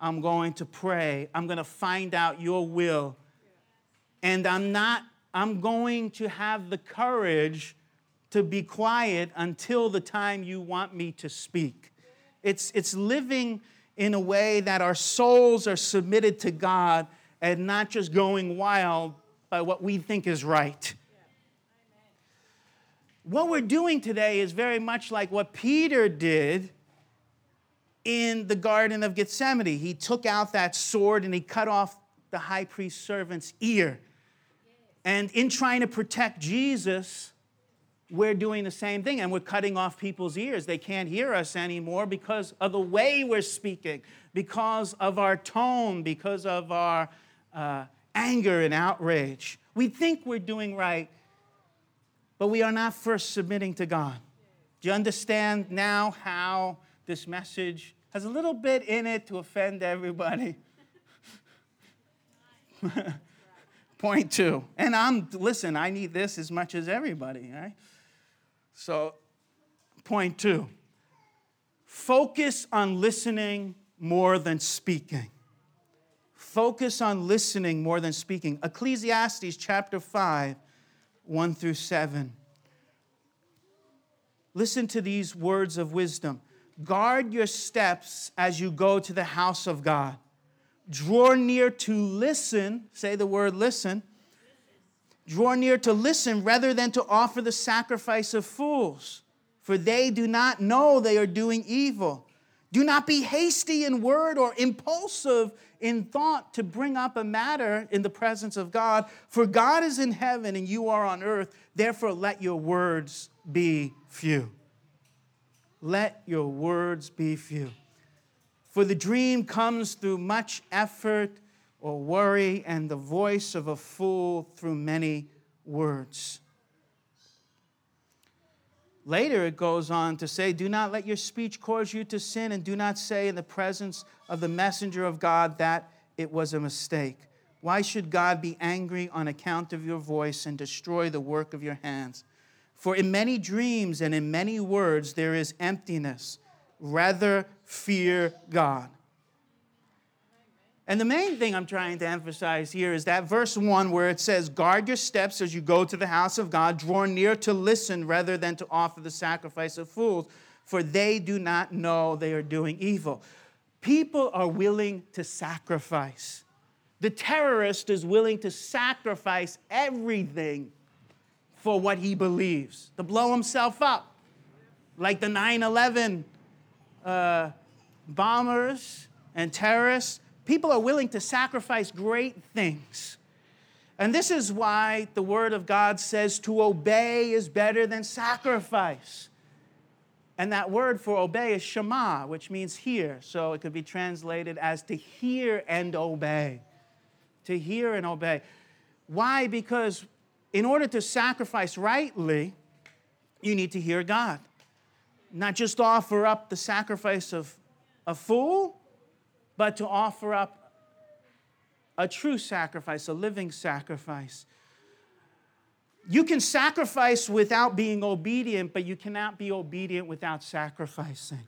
I'm 0.00 0.20
going 0.20 0.52
to 0.54 0.64
pray. 0.64 1.28
I'm 1.34 1.48
going 1.48 1.58
to 1.58 1.64
find 1.64 2.14
out 2.14 2.40
your 2.40 2.66
will. 2.66 3.16
And 4.22 4.46
I'm 4.46 4.70
not, 4.70 5.02
I'm 5.34 5.60
going 5.60 6.12
to 6.12 6.28
have 6.28 6.70
the 6.70 6.78
courage 6.78 7.76
to 8.30 8.44
be 8.44 8.62
quiet 8.62 9.30
until 9.34 9.90
the 9.90 10.00
time 10.00 10.44
you 10.44 10.60
want 10.60 10.94
me 10.94 11.10
to 11.12 11.28
speak. 11.28 11.91
It's, 12.42 12.72
it's 12.74 12.94
living 12.94 13.60
in 13.96 14.14
a 14.14 14.20
way 14.20 14.60
that 14.60 14.80
our 14.80 14.94
souls 14.94 15.66
are 15.66 15.76
submitted 15.76 16.38
to 16.40 16.50
God 16.50 17.06
and 17.40 17.66
not 17.66 17.90
just 17.90 18.12
going 18.12 18.56
wild 18.56 19.14
by 19.50 19.60
what 19.60 19.82
we 19.82 19.98
think 19.98 20.26
is 20.26 20.44
right. 20.44 20.94
What 23.24 23.48
we're 23.48 23.60
doing 23.60 24.00
today 24.00 24.40
is 24.40 24.52
very 24.52 24.78
much 24.78 25.12
like 25.12 25.30
what 25.30 25.52
Peter 25.52 26.08
did 26.08 26.70
in 28.04 28.48
the 28.48 28.56
Garden 28.56 29.02
of 29.02 29.14
Gethsemane. 29.14 29.78
He 29.78 29.94
took 29.94 30.26
out 30.26 30.52
that 30.54 30.74
sword 30.74 31.24
and 31.24 31.32
he 31.32 31.40
cut 31.40 31.68
off 31.68 31.96
the 32.30 32.38
high 32.38 32.64
priest's 32.64 33.00
servant's 33.00 33.52
ear. 33.60 34.00
And 35.04 35.30
in 35.32 35.48
trying 35.48 35.80
to 35.80 35.86
protect 35.86 36.40
Jesus, 36.40 37.31
we're 38.12 38.34
doing 38.34 38.64
the 38.64 38.70
same 38.70 39.02
thing 39.02 39.20
and 39.20 39.32
we're 39.32 39.40
cutting 39.40 39.78
off 39.78 39.98
people's 39.98 40.36
ears. 40.36 40.66
They 40.66 40.76
can't 40.76 41.08
hear 41.08 41.32
us 41.32 41.56
anymore 41.56 42.04
because 42.04 42.52
of 42.60 42.72
the 42.72 42.80
way 42.80 43.24
we're 43.24 43.40
speaking, 43.40 44.02
because 44.34 44.92
of 45.00 45.18
our 45.18 45.36
tone, 45.36 46.02
because 46.02 46.44
of 46.44 46.70
our 46.70 47.08
uh, 47.54 47.86
anger 48.14 48.60
and 48.60 48.74
outrage. 48.74 49.58
We 49.74 49.88
think 49.88 50.26
we're 50.26 50.38
doing 50.38 50.76
right, 50.76 51.08
but 52.36 52.48
we 52.48 52.62
are 52.62 52.70
not 52.70 52.92
first 52.92 53.30
submitting 53.30 53.72
to 53.74 53.86
God. 53.86 54.18
Do 54.82 54.88
you 54.88 54.94
understand 54.94 55.70
now 55.70 56.10
how 56.10 56.76
this 57.06 57.26
message 57.26 57.94
has 58.10 58.26
a 58.26 58.28
little 58.28 58.52
bit 58.52 58.82
in 58.84 59.06
it 59.06 59.26
to 59.28 59.38
offend 59.38 59.82
everybody? 59.82 60.56
Point 63.96 64.32
two. 64.32 64.64
And 64.76 64.94
I'm, 64.94 65.28
listen, 65.32 65.76
I 65.76 65.88
need 65.88 66.12
this 66.12 66.36
as 66.36 66.50
much 66.50 66.74
as 66.74 66.88
everybody, 66.88 67.50
right? 67.54 67.72
So, 68.74 69.14
point 70.04 70.38
two 70.38 70.68
focus 71.84 72.66
on 72.72 73.00
listening 73.00 73.74
more 73.98 74.38
than 74.38 74.58
speaking. 74.58 75.30
Focus 76.32 77.00
on 77.00 77.28
listening 77.28 77.82
more 77.82 78.00
than 78.00 78.12
speaking. 78.12 78.58
Ecclesiastes 78.62 79.56
chapter 79.56 80.00
5, 80.00 80.56
1 81.24 81.54
through 81.54 81.74
7. 81.74 82.32
Listen 84.52 84.86
to 84.88 85.00
these 85.00 85.34
words 85.34 85.78
of 85.78 85.92
wisdom. 85.92 86.40
Guard 86.82 87.32
your 87.32 87.46
steps 87.46 88.32
as 88.36 88.60
you 88.60 88.70
go 88.70 88.98
to 88.98 89.12
the 89.12 89.24
house 89.24 89.66
of 89.66 89.82
God. 89.82 90.16
Draw 90.90 91.34
near 91.34 91.70
to 91.70 91.96
listen, 91.96 92.88
say 92.92 93.14
the 93.14 93.26
word 93.26 93.54
listen, 93.54 94.02
Draw 95.26 95.54
near 95.54 95.78
to 95.78 95.92
listen 95.92 96.42
rather 96.42 96.74
than 96.74 96.90
to 96.92 97.06
offer 97.06 97.40
the 97.40 97.52
sacrifice 97.52 98.34
of 98.34 98.44
fools, 98.44 99.22
for 99.60 99.78
they 99.78 100.10
do 100.10 100.26
not 100.26 100.60
know 100.60 100.98
they 100.98 101.16
are 101.18 101.26
doing 101.26 101.64
evil. 101.66 102.26
Do 102.72 102.82
not 102.82 103.06
be 103.06 103.22
hasty 103.22 103.84
in 103.84 104.00
word 104.00 104.38
or 104.38 104.54
impulsive 104.56 105.52
in 105.80 106.04
thought 106.04 106.54
to 106.54 106.62
bring 106.62 106.96
up 106.96 107.16
a 107.16 107.24
matter 107.24 107.86
in 107.90 108.02
the 108.02 108.10
presence 108.10 108.56
of 108.56 108.70
God, 108.70 109.04
for 109.28 109.46
God 109.46 109.84
is 109.84 109.98
in 109.98 110.12
heaven 110.12 110.56
and 110.56 110.66
you 110.66 110.88
are 110.88 111.04
on 111.04 111.22
earth. 111.22 111.54
Therefore, 111.74 112.12
let 112.12 112.40
your 112.40 112.58
words 112.58 113.28
be 113.50 113.92
few. 114.08 114.50
Let 115.80 116.22
your 116.24 116.46
words 116.48 117.10
be 117.10 117.36
few. 117.36 117.70
For 118.70 118.84
the 118.84 118.94
dream 118.94 119.44
comes 119.44 119.94
through 119.94 120.18
much 120.18 120.62
effort 120.72 121.36
or 121.82 121.98
worry 121.98 122.62
and 122.64 122.88
the 122.88 122.96
voice 122.96 123.56
of 123.56 123.66
a 123.66 123.76
fool 123.76 124.48
through 124.56 124.76
many 124.76 125.28
words. 125.66 126.40
Later, 129.04 129.44
it 129.46 129.56
goes 129.56 129.90
on 129.90 130.16
to 130.18 130.28
say, 130.28 130.52
Do 130.52 130.68
not 130.68 130.92
let 130.92 131.04
your 131.04 131.16
speech 131.16 131.60
cause 131.60 131.92
you 131.92 132.04
to 132.04 132.20
sin, 132.20 132.52
and 132.52 132.62
do 132.62 132.76
not 132.76 132.98
say 132.98 133.26
in 133.26 133.34
the 133.34 133.42
presence 133.42 134.04
of 134.28 134.38
the 134.38 134.48
messenger 134.48 135.04
of 135.04 135.18
God 135.18 135.58
that 135.58 135.90
it 136.16 136.30
was 136.30 136.54
a 136.54 136.60
mistake. 136.60 137.18
Why 137.60 137.82
should 137.82 138.10
God 138.10 138.40
be 138.40 138.56
angry 138.60 139.10
on 139.12 139.26
account 139.26 139.72
of 139.72 139.84
your 139.84 139.98
voice 139.98 140.46
and 140.46 140.56
destroy 140.56 141.10
the 141.10 141.20
work 141.20 141.52
of 141.52 141.64
your 141.64 141.80
hands? 141.82 142.22
For 142.76 142.94
in 142.94 143.10
many 143.10 143.38
dreams 143.38 144.00
and 144.00 144.14
in 144.14 144.30
many 144.30 144.60
words 144.60 145.14
there 145.14 145.34
is 145.34 145.54
emptiness. 145.58 146.38
Rather, 146.78 147.46
fear 147.64 148.34
God. 148.50 148.88
And 150.88 151.00
the 151.00 151.04
main 151.04 151.36
thing 151.36 151.54
I'm 151.54 151.66
trying 151.66 151.98
to 151.98 152.06
emphasize 152.06 152.72
here 152.72 152.92
is 152.92 153.04
that 153.04 153.24
verse 153.24 153.56
1 153.56 153.90
where 153.92 154.10
it 154.10 154.18
says, 154.18 154.48
Guard 154.48 154.88
your 154.88 154.96
steps 154.96 155.40
as 155.40 155.54
you 155.54 155.60
go 155.60 155.84
to 155.84 155.96
the 155.96 156.06
house 156.06 156.38
of 156.38 156.50
God, 156.50 156.78
draw 156.78 157.04
near 157.04 157.36
to 157.36 157.52
listen 157.52 158.06
rather 158.06 158.36
than 158.36 158.56
to 158.56 158.66
offer 158.70 159.00
the 159.00 159.10
sacrifice 159.10 159.78
of 159.78 159.88
fools, 159.88 160.26
for 160.64 160.82
they 160.82 161.18
do 161.18 161.38
not 161.38 161.72
know 161.72 162.16
they 162.16 162.32
are 162.32 162.42
doing 162.42 162.76
evil. 162.80 163.22
People 163.80 164.30
are 164.34 164.48
willing 164.48 165.04
to 165.12 165.22
sacrifice. 165.22 166.44
The 167.00 167.10
terrorist 167.10 167.88
is 167.90 168.04
willing 168.04 168.38
to 168.40 168.50
sacrifice 168.50 169.58
everything 169.70 170.72
for 171.56 171.80
what 171.80 171.98
he 171.98 172.16
believes, 172.16 172.90
to 172.96 173.04
blow 173.04 173.30
himself 173.30 173.80
up, 173.82 174.14
like 174.98 175.20
the 175.20 175.28
9 175.28 175.62
11 175.62 176.24
uh, 177.04 177.50
bombers 178.08 179.06
and 179.34 179.52
terrorists 179.52 180.20
People 180.44 180.72
are 180.72 180.80
willing 180.80 181.08
to 181.10 181.20
sacrifice 181.20 181.90
great 181.90 182.42
things. 182.54 183.16
And 183.98 184.14
this 184.14 184.30
is 184.30 184.52
why 184.52 185.08
the 185.14 185.22
Word 185.22 185.52
of 185.52 185.66
God 185.66 186.00
says 186.00 186.38
to 186.40 186.62
obey 186.62 187.30
is 187.32 187.48
better 187.48 187.86
than 187.86 188.02
sacrifice. 188.02 189.28
And 190.38 190.52
that 190.52 190.70
word 190.70 191.00
for 191.00 191.18
obey 191.18 191.54
is 191.54 191.62
shema, 191.62 192.26
which 192.26 192.50
means 192.50 192.74
hear. 192.74 193.18
So 193.20 193.52
it 193.52 193.60
could 193.60 193.72
be 193.72 193.82
translated 193.82 194.58
as 194.58 194.82
to 194.84 194.96
hear 194.96 195.62
and 195.68 195.94
obey. 195.94 196.62
To 197.44 197.58
hear 197.58 197.94
and 197.94 198.06
obey. 198.06 198.42
Why? 199.06 199.46
Because 199.46 200.04
in 200.52 200.64
order 200.64 200.86
to 200.88 201.00
sacrifice 201.00 201.78
rightly, 201.78 202.54
you 203.40 203.54
need 203.54 203.72
to 203.72 203.80
hear 203.80 204.02
God. 204.02 204.40
Not 205.30 205.54
just 205.54 205.80
offer 205.80 206.26
up 206.26 206.50
the 206.50 206.56
sacrifice 206.56 207.32
of 207.32 207.54
a 208.06 208.14
fool, 208.14 208.80
but 209.56 209.76
to 209.76 209.86
offer 209.86 210.34
up 210.34 210.72
a 211.98 212.08
true 212.08 212.38
sacrifice, 212.38 213.08
a 213.08 213.12
living 213.12 213.50
sacrifice. 213.52 214.46
You 216.08 216.24
can 216.24 216.40
sacrifice 216.40 217.28
without 217.28 217.76
being 217.76 218.02
obedient, 218.02 218.72
but 218.72 218.84
you 218.84 218.96
cannot 218.96 219.38
be 219.38 219.52
obedient 219.52 220.08
without 220.08 220.42
sacrificing. 220.42 221.46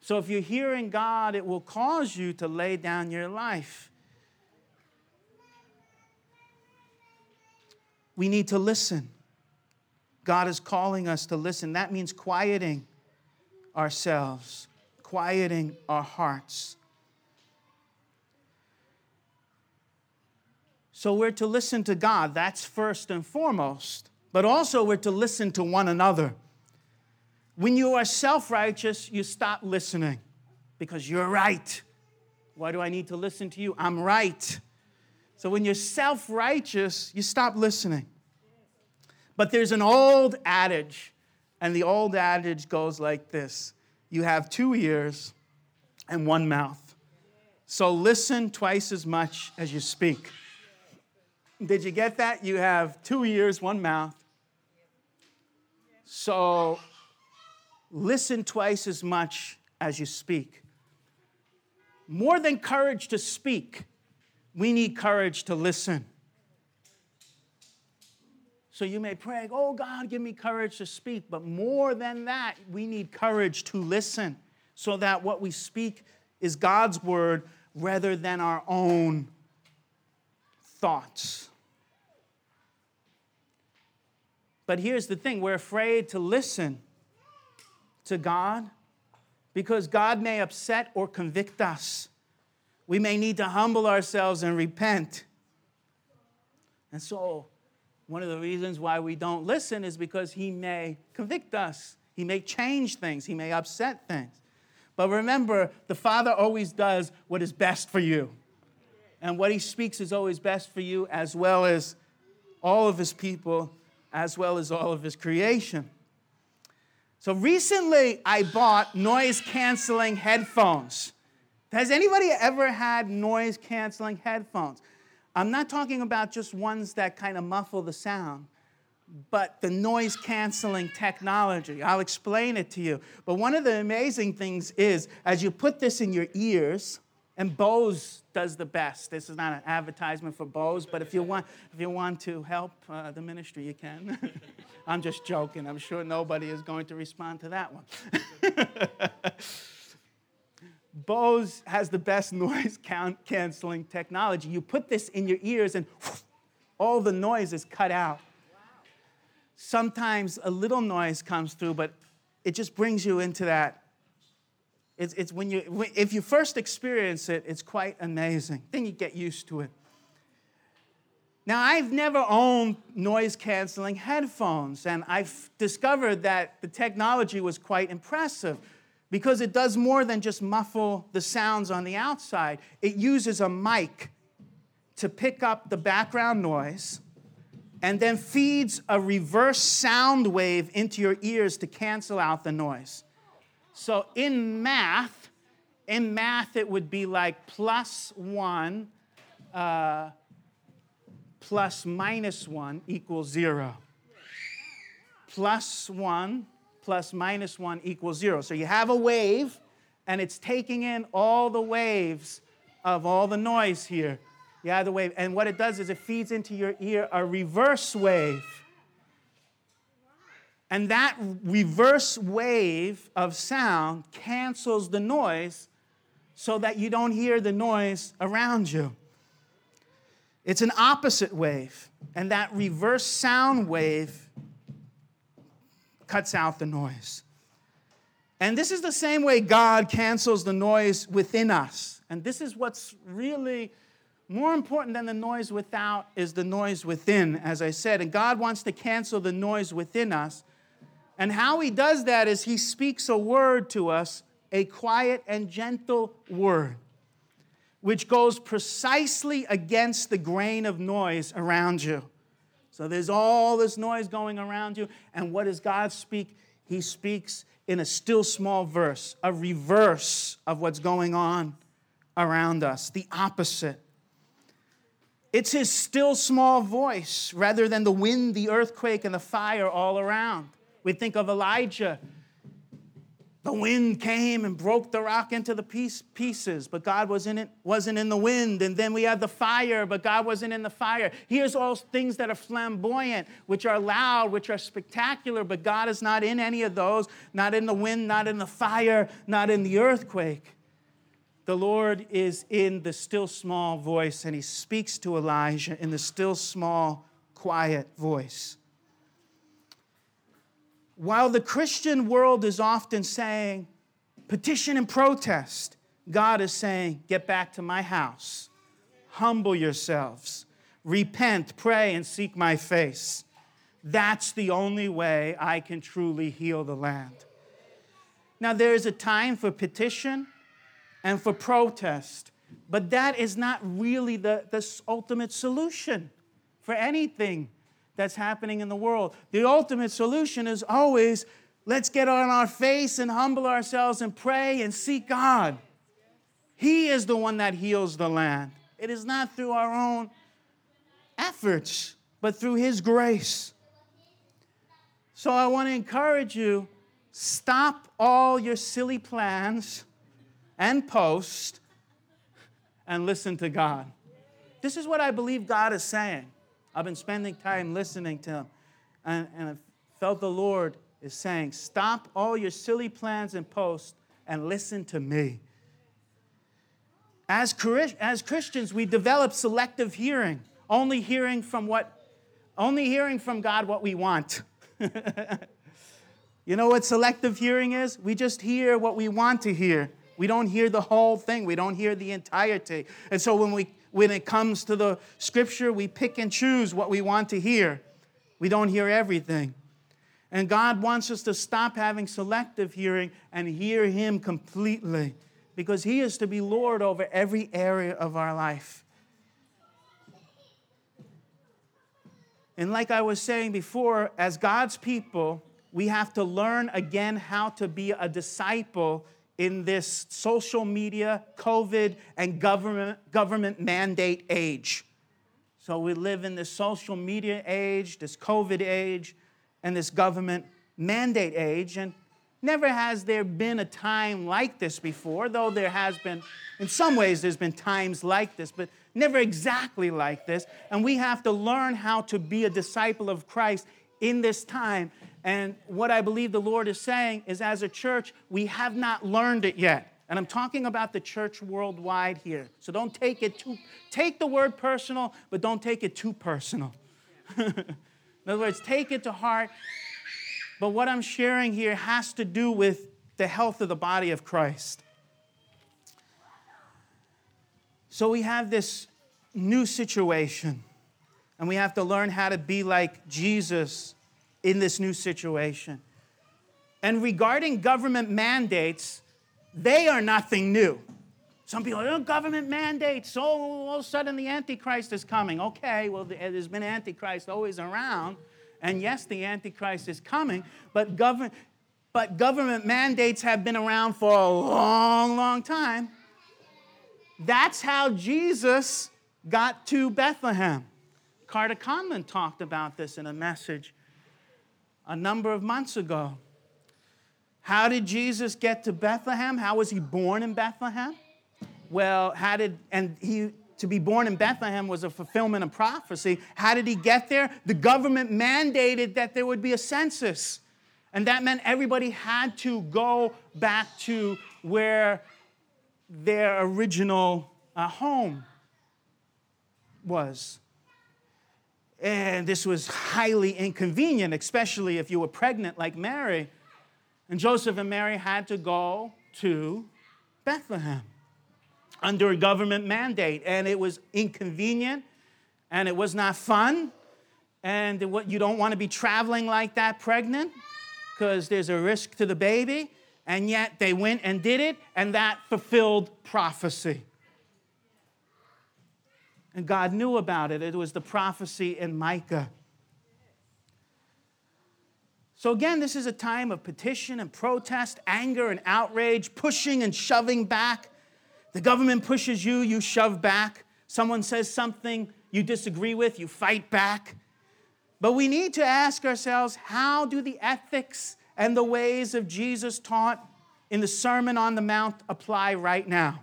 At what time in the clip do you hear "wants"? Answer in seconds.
248.38-248.62, 400.82-401.12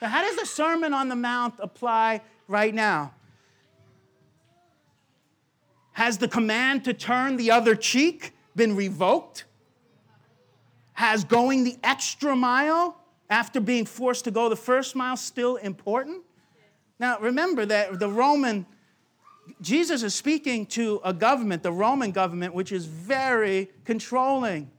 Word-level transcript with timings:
Now, 0.00 0.08
how 0.08 0.22
does 0.22 0.36
the 0.36 0.46
Sermon 0.46 0.94
on 0.94 1.08
the 1.08 1.16
Mount 1.16 1.54
apply 1.58 2.22
right 2.48 2.74
now? 2.74 3.12
Has 5.92 6.16
the 6.18 6.28
command 6.28 6.84
to 6.84 6.94
turn 6.94 7.36
the 7.36 7.50
other 7.50 7.74
cheek 7.74 8.32
been 8.56 8.74
revoked? 8.74 9.44
Has 10.94 11.24
going 11.24 11.64
the 11.64 11.76
extra 11.82 12.34
mile 12.34 12.96
after 13.28 13.60
being 13.60 13.84
forced 13.84 14.24
to 14.24 14.30
go 14.30 14.48
the 14.48 14.56
first 14.56 14.96
mile 14.96 15.16
still 15.16 15.56
important? 15.56 16.22
Now, 16.98 17.18
remember 17.18 17.66
that 17.66 17.98
the 17.98 18.08
Roman, 18.08 18.66
Jesus 19.60 20.02
is 20.02 20.14
speaking 20.14 20.66
to 20.66 21.00
a 21.04 21.12
government, 21.12 21.62
the 21.62 21.72
Roman 21.72 22.10
government, 22.10 22.54
which 22.54 22.72
is 22.72 22.86
very 22.86 23.70
controlling. 23.84 24.70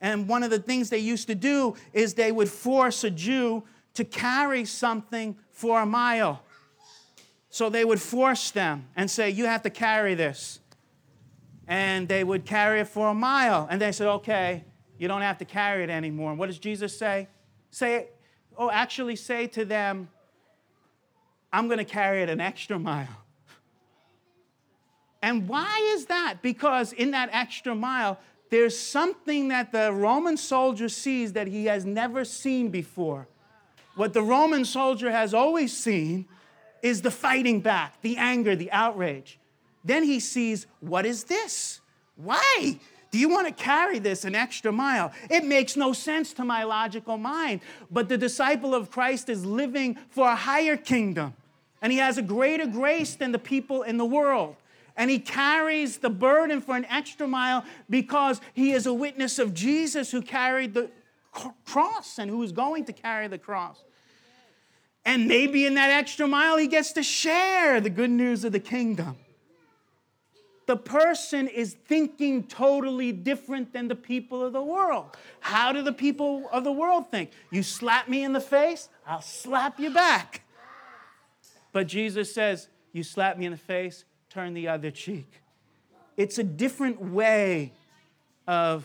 And 0.00 0.28
one 0.28 0.42
of 0.42 0.50
the 0.50 0.60
things 0.60 0.90
they 0.90 0.98
used 0.98 1.26
to 1.28 1.34
do 1.34 1.74
is 1.92 2.14
they 2.14 2.30
would 2.30 2.48
force 2.48 3.02
a 3.04 3.10
Jew 3.10 3.64
to 3.98 4.04
carry 4.04 4.64
something 4.64 5.36
for 5.50 5.80
a 5.80 5.86
mile. 5.86 6.40
So 7.50 7.68
they 7.68 7.84
would 7.84 8.00
force 8.00 8.52
them 8.52 8.86
and 8.94 9.10
say, 9.10 9.30
You 9.30 9.46
have 9.46 9.62
to 9.62 9.70
carry 9.70 10.14
this. 10.14 10.60
And 11.66 12.06
they 12.06 12.22
would 12.22 12.44
carry 12.44 12.78
it 12.78 12.86
for 12.86 13.08
a 13.08 13.14
mile. 13.14 13.66
And 13.68 13.80
they 13.80 13.90
said, 13.90 14.06
Okay, 14.06 14.64
you 14.98 15.08
don't 15.08 15.22
have 15.22 15.38
to 15.38 15.44
carry 15.44 15.82
it 15.82 15.90
anymore. 15.90 16.30
And 16.30 16.38
what 16.38 16.46
does 16.46 16.60
Jesus 16.60 16.96
say? 16.96 17.26
Say, 17.72 18.06
oh, 18.56 18.70
actually 18.70 19.16
say 19.16 19.48
to 19.48 19.64
them, 19.64 20.08
I'm 21.52 21.66
going 21.66 21.78
to 21.78 21.84
carry 21.84 22.22
it 22.22 22.28
an 22.28 22.40
extra 22.40 22.78
mile. 22.78 23.24
And 25.22 25.48
why 25.48 25.92
is 25.94 26.06
that? 26.06 26.38
Because 26.40 26.92
in 26.92 27.10
that 27.10 27.30
extra 27.32 27.74
mile, 27.74 28.20
there's 28.50 28.78
something 28.78 29.48
that 29.48 29.72
the 29.72 29.92
Roman 29.92 30.36
soldier 30.36 30.88
sees 30.88 31.32
that 31.32 31.48
he 31.48 31.64
has 31.66 31.84
never 31.84 32.24
seen 32.24 32.68
before. 32.68 33.26
What 33.98 34.12
the 34.12 34.22
Roman 34.22 34.64
soldier 34.64 35.10
has 35.10 35.34
always 35.34 35.76
seen 35.76 36.26
is 36.84 37.02
the 37.02 37.10
fighting 37.10 37.58
back, 37.58 38.00
the 38.00 38.16
anger, 38.16 38.54
the 38.54 38.70
outrage. 38.70 39.40
Then 39.84 40.04
he 40.04 40.20
sees, 40.20 40.68
what 40.78 41.04
is 41.04 41.24
this? 41.24 41.80
Why? 42.14 42.78
Do 43.10 43.18
you 43.18 43.28
want 43.28 43.48
to 43.48 43.52
carry 43.52 43.98
this 43.98 44.24
an 44.24 44.36
extra 44.36 44.70
mile? 44.70 45.10
It 45.28 45.44
makes 45.44 45.76
no 45.76 45.92
sense 45.92 46.32
to 46.34 46.44
my 46.44 46.62
logical 46.62 47.16
mind. 47.16 47.60
But 47.90 48.08
the 48.08 48.16
disciple 48.16 48.72
of 48.72 48.88
Christ 48.92 49.28
is 49.28 49.44
living 49.44 49.98
for 50.10 50.28
a 50.28 50.36
higher 50.36 50.76
kingdom, 50.76 51.34
and 51.82 51.90
he 51.90 51.98
has 51.98 52.18
a 52.18 52.22
greater 52.22 52.68
grace 52.68 53.16
than 53.16 53.32
the 53.32 53.38
people 53.40 53.82
in 53.82 53.96
the 53.96 54.06
world. 54.06 54.54
And 54.96 55.10
he 55.10 55.18
carries 55.18 55.98
the 55.98 56.10
burden 56.10 56.60
for 56.60 56.76
an 56.76 56.84
extra 56.84 57.26
mile 57.26 57.64
because 57.90 58.40
he 58.54 58.70
is 58.70 58.86
a 58.86 58.94
witness 58.94 59.40
of 59.40 59.54
Jesus 59.54 60.12
who 60.12 60.22
carried 60.22 60.74
the 60.74 60.88
cross 61.64 62.20
and 62.20 62.30
who 62.30 62.44
is 62.44 62.52
going 62.52 62.84
to 62.84 62.92
carry 62.92 63.26
the 63.26 63.38
cross. 63.38 63.82
And 65.08 65.26
maybe 65.26 65.66
in 65.66 65.74
that 65.74 65.90
extra 65.90 66.28
mile, 66.28 66.58
he 66.58 66.66
gets 66.66 66.92
to 66.92 67.02
share 67.02 67.80
the 67.80 67.90
good 67.90 68.10
news 68.10 68.44
of 68.44 68.52
the 68.52 68.60
kingdom 68.60 69.16
the 70.68 70.76
person 70.76 71.48
is 71.48 71.72
thinking 71.86 72.44
totally 72.44 73.10
different 73.10 73.72
than 73.72 73.88
the 73.88 73.94
people 73.94 74.44
of 74.44 74.52
the 74.52 74.62
world. 74.62 75.16
How 75.40 75.72
do 75.72 75.80
the 75.80 75.94
people 75.94 76.46
of 76.52 76.62
the 76.62 76.70
world 76.70 77.10
think? 77.10 77.30
You 77.50 77.62
slap 77.62 78.06
me 78.06 78.22
in 78.22 78.34
the 78.34 78.40
face, 78.40 78.90
I'll 79.06 79.22
slap 79.22 79.80
you 79.80 79.90
back. 79.90 80.42
But 81.72 81.86
Jesus 81.86 82.34
says, 82.34 82.68
You 82.92 83.02
slap 83.02 83.38
me 83.38 83.46
in 83.46 83.52
the 83.52 83.58
face, 83.58 84.04
turn 84.28 84.52
the 84.52 84.68
other 84.68 84.90
cheek. 84.90 85.40
It's 86.18 86.36
a 86.36 86.44
different 86.44 87.00
way 87.00 87.72
of 88.46 88.84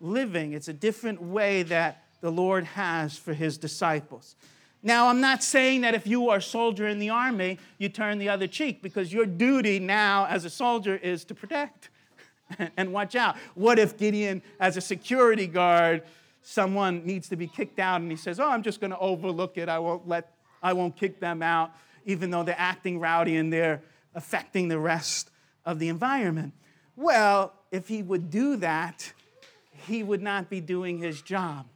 living, 0.00 0.54
it's 0.54 0.68
a 0.68 0.72
different 0.72 1.20
way 1.20 1.62
that 1.64 2.04
the 2.22 2.32
Lord 2.32 2.64
has 2.64 3.18
for 3.18 3.34
his 3.34 3.58
disciples. 3.58 4.34
Now, 4.82 5.08
I'm 5.08 5.20
not 5.20 5.42
saying 5.42 5.80
that 5.80 5.94
if 5.94 6.06
you 6.06 6.28
are 6.30 6.36
a 6.36 6.42
soldier 6.42 6.86
in 6.86 6.98
the 6.98 7.10
army, 7.10 7.58
you 7.78 7.88
turn 7.88 8.18
the 8.18 8.28
other 8.28 8.46
cheek, 8.46 8.80
because 8.80 9.12
your 9.12 9.26
duty 9.26 9.80
now 9.80 10.26
as 10.26 10.44
a 10.44 10.50
soldier 10.50 10.96
is 10.96 11.24
to 11.24 11.34
protect 11.34 11.90
and 12.76 12.92
watch 12.92 13.16
out. 13.16 13.36
What 13.54 13.78
if 13.78 13.96
Gideon, 13.96 14.40
as 14.60 14.76
a 14.76 14.80
security 14.80 15.46
guard, 15.46 16.02
someone 16.42 17.04
needs 17.04 17.28
to 17.28 17.36
be 17.36 17.46
kicked 17.46 17.78
out 17.78 18.00
and 18.00 18.10
he 18.10 18.16
says, 18.16 18.38
Oh, 18.38 18.48
I'm 18.48 18.62
just 18.62 18.80
going 18.80 18.90
to 18.90 18.98
overlook 18.98 19.58
it. 19.58 19.68
I 19.68 19.78
won't 19.78 20.08
let, 20.08 20.32
I 20.62 20.72
won't 20.72 20.96
kick 20.96 21.18
them 21.20 21.42
out, 21.42 21.72
even 22.06 22.30
though 22.30 22.44
they're 22.44 22.54
acting 22.56 23.00
rowdy 23.00 23.36
and 23.36 23.52
they're 23.52 23.82
affecting 24.14 24.68
the 24.68 24.78
rest 24.78 25.30
of 25.66 25.78
the 25.78 25.88
environment. 25.88 26.52
Well, 26.96 27.52
if 27.70 27.88
he 27.88 28.02
would 28.02 28.30
do 28.30 28.56
that, 28.56 29.12
he 29.86 30.02
would 30.02 30.22
not 30.22 30.48
be 30.48 30.60
doing 30.60 30.98
his 30.98 31.20
job. 31.20 31.66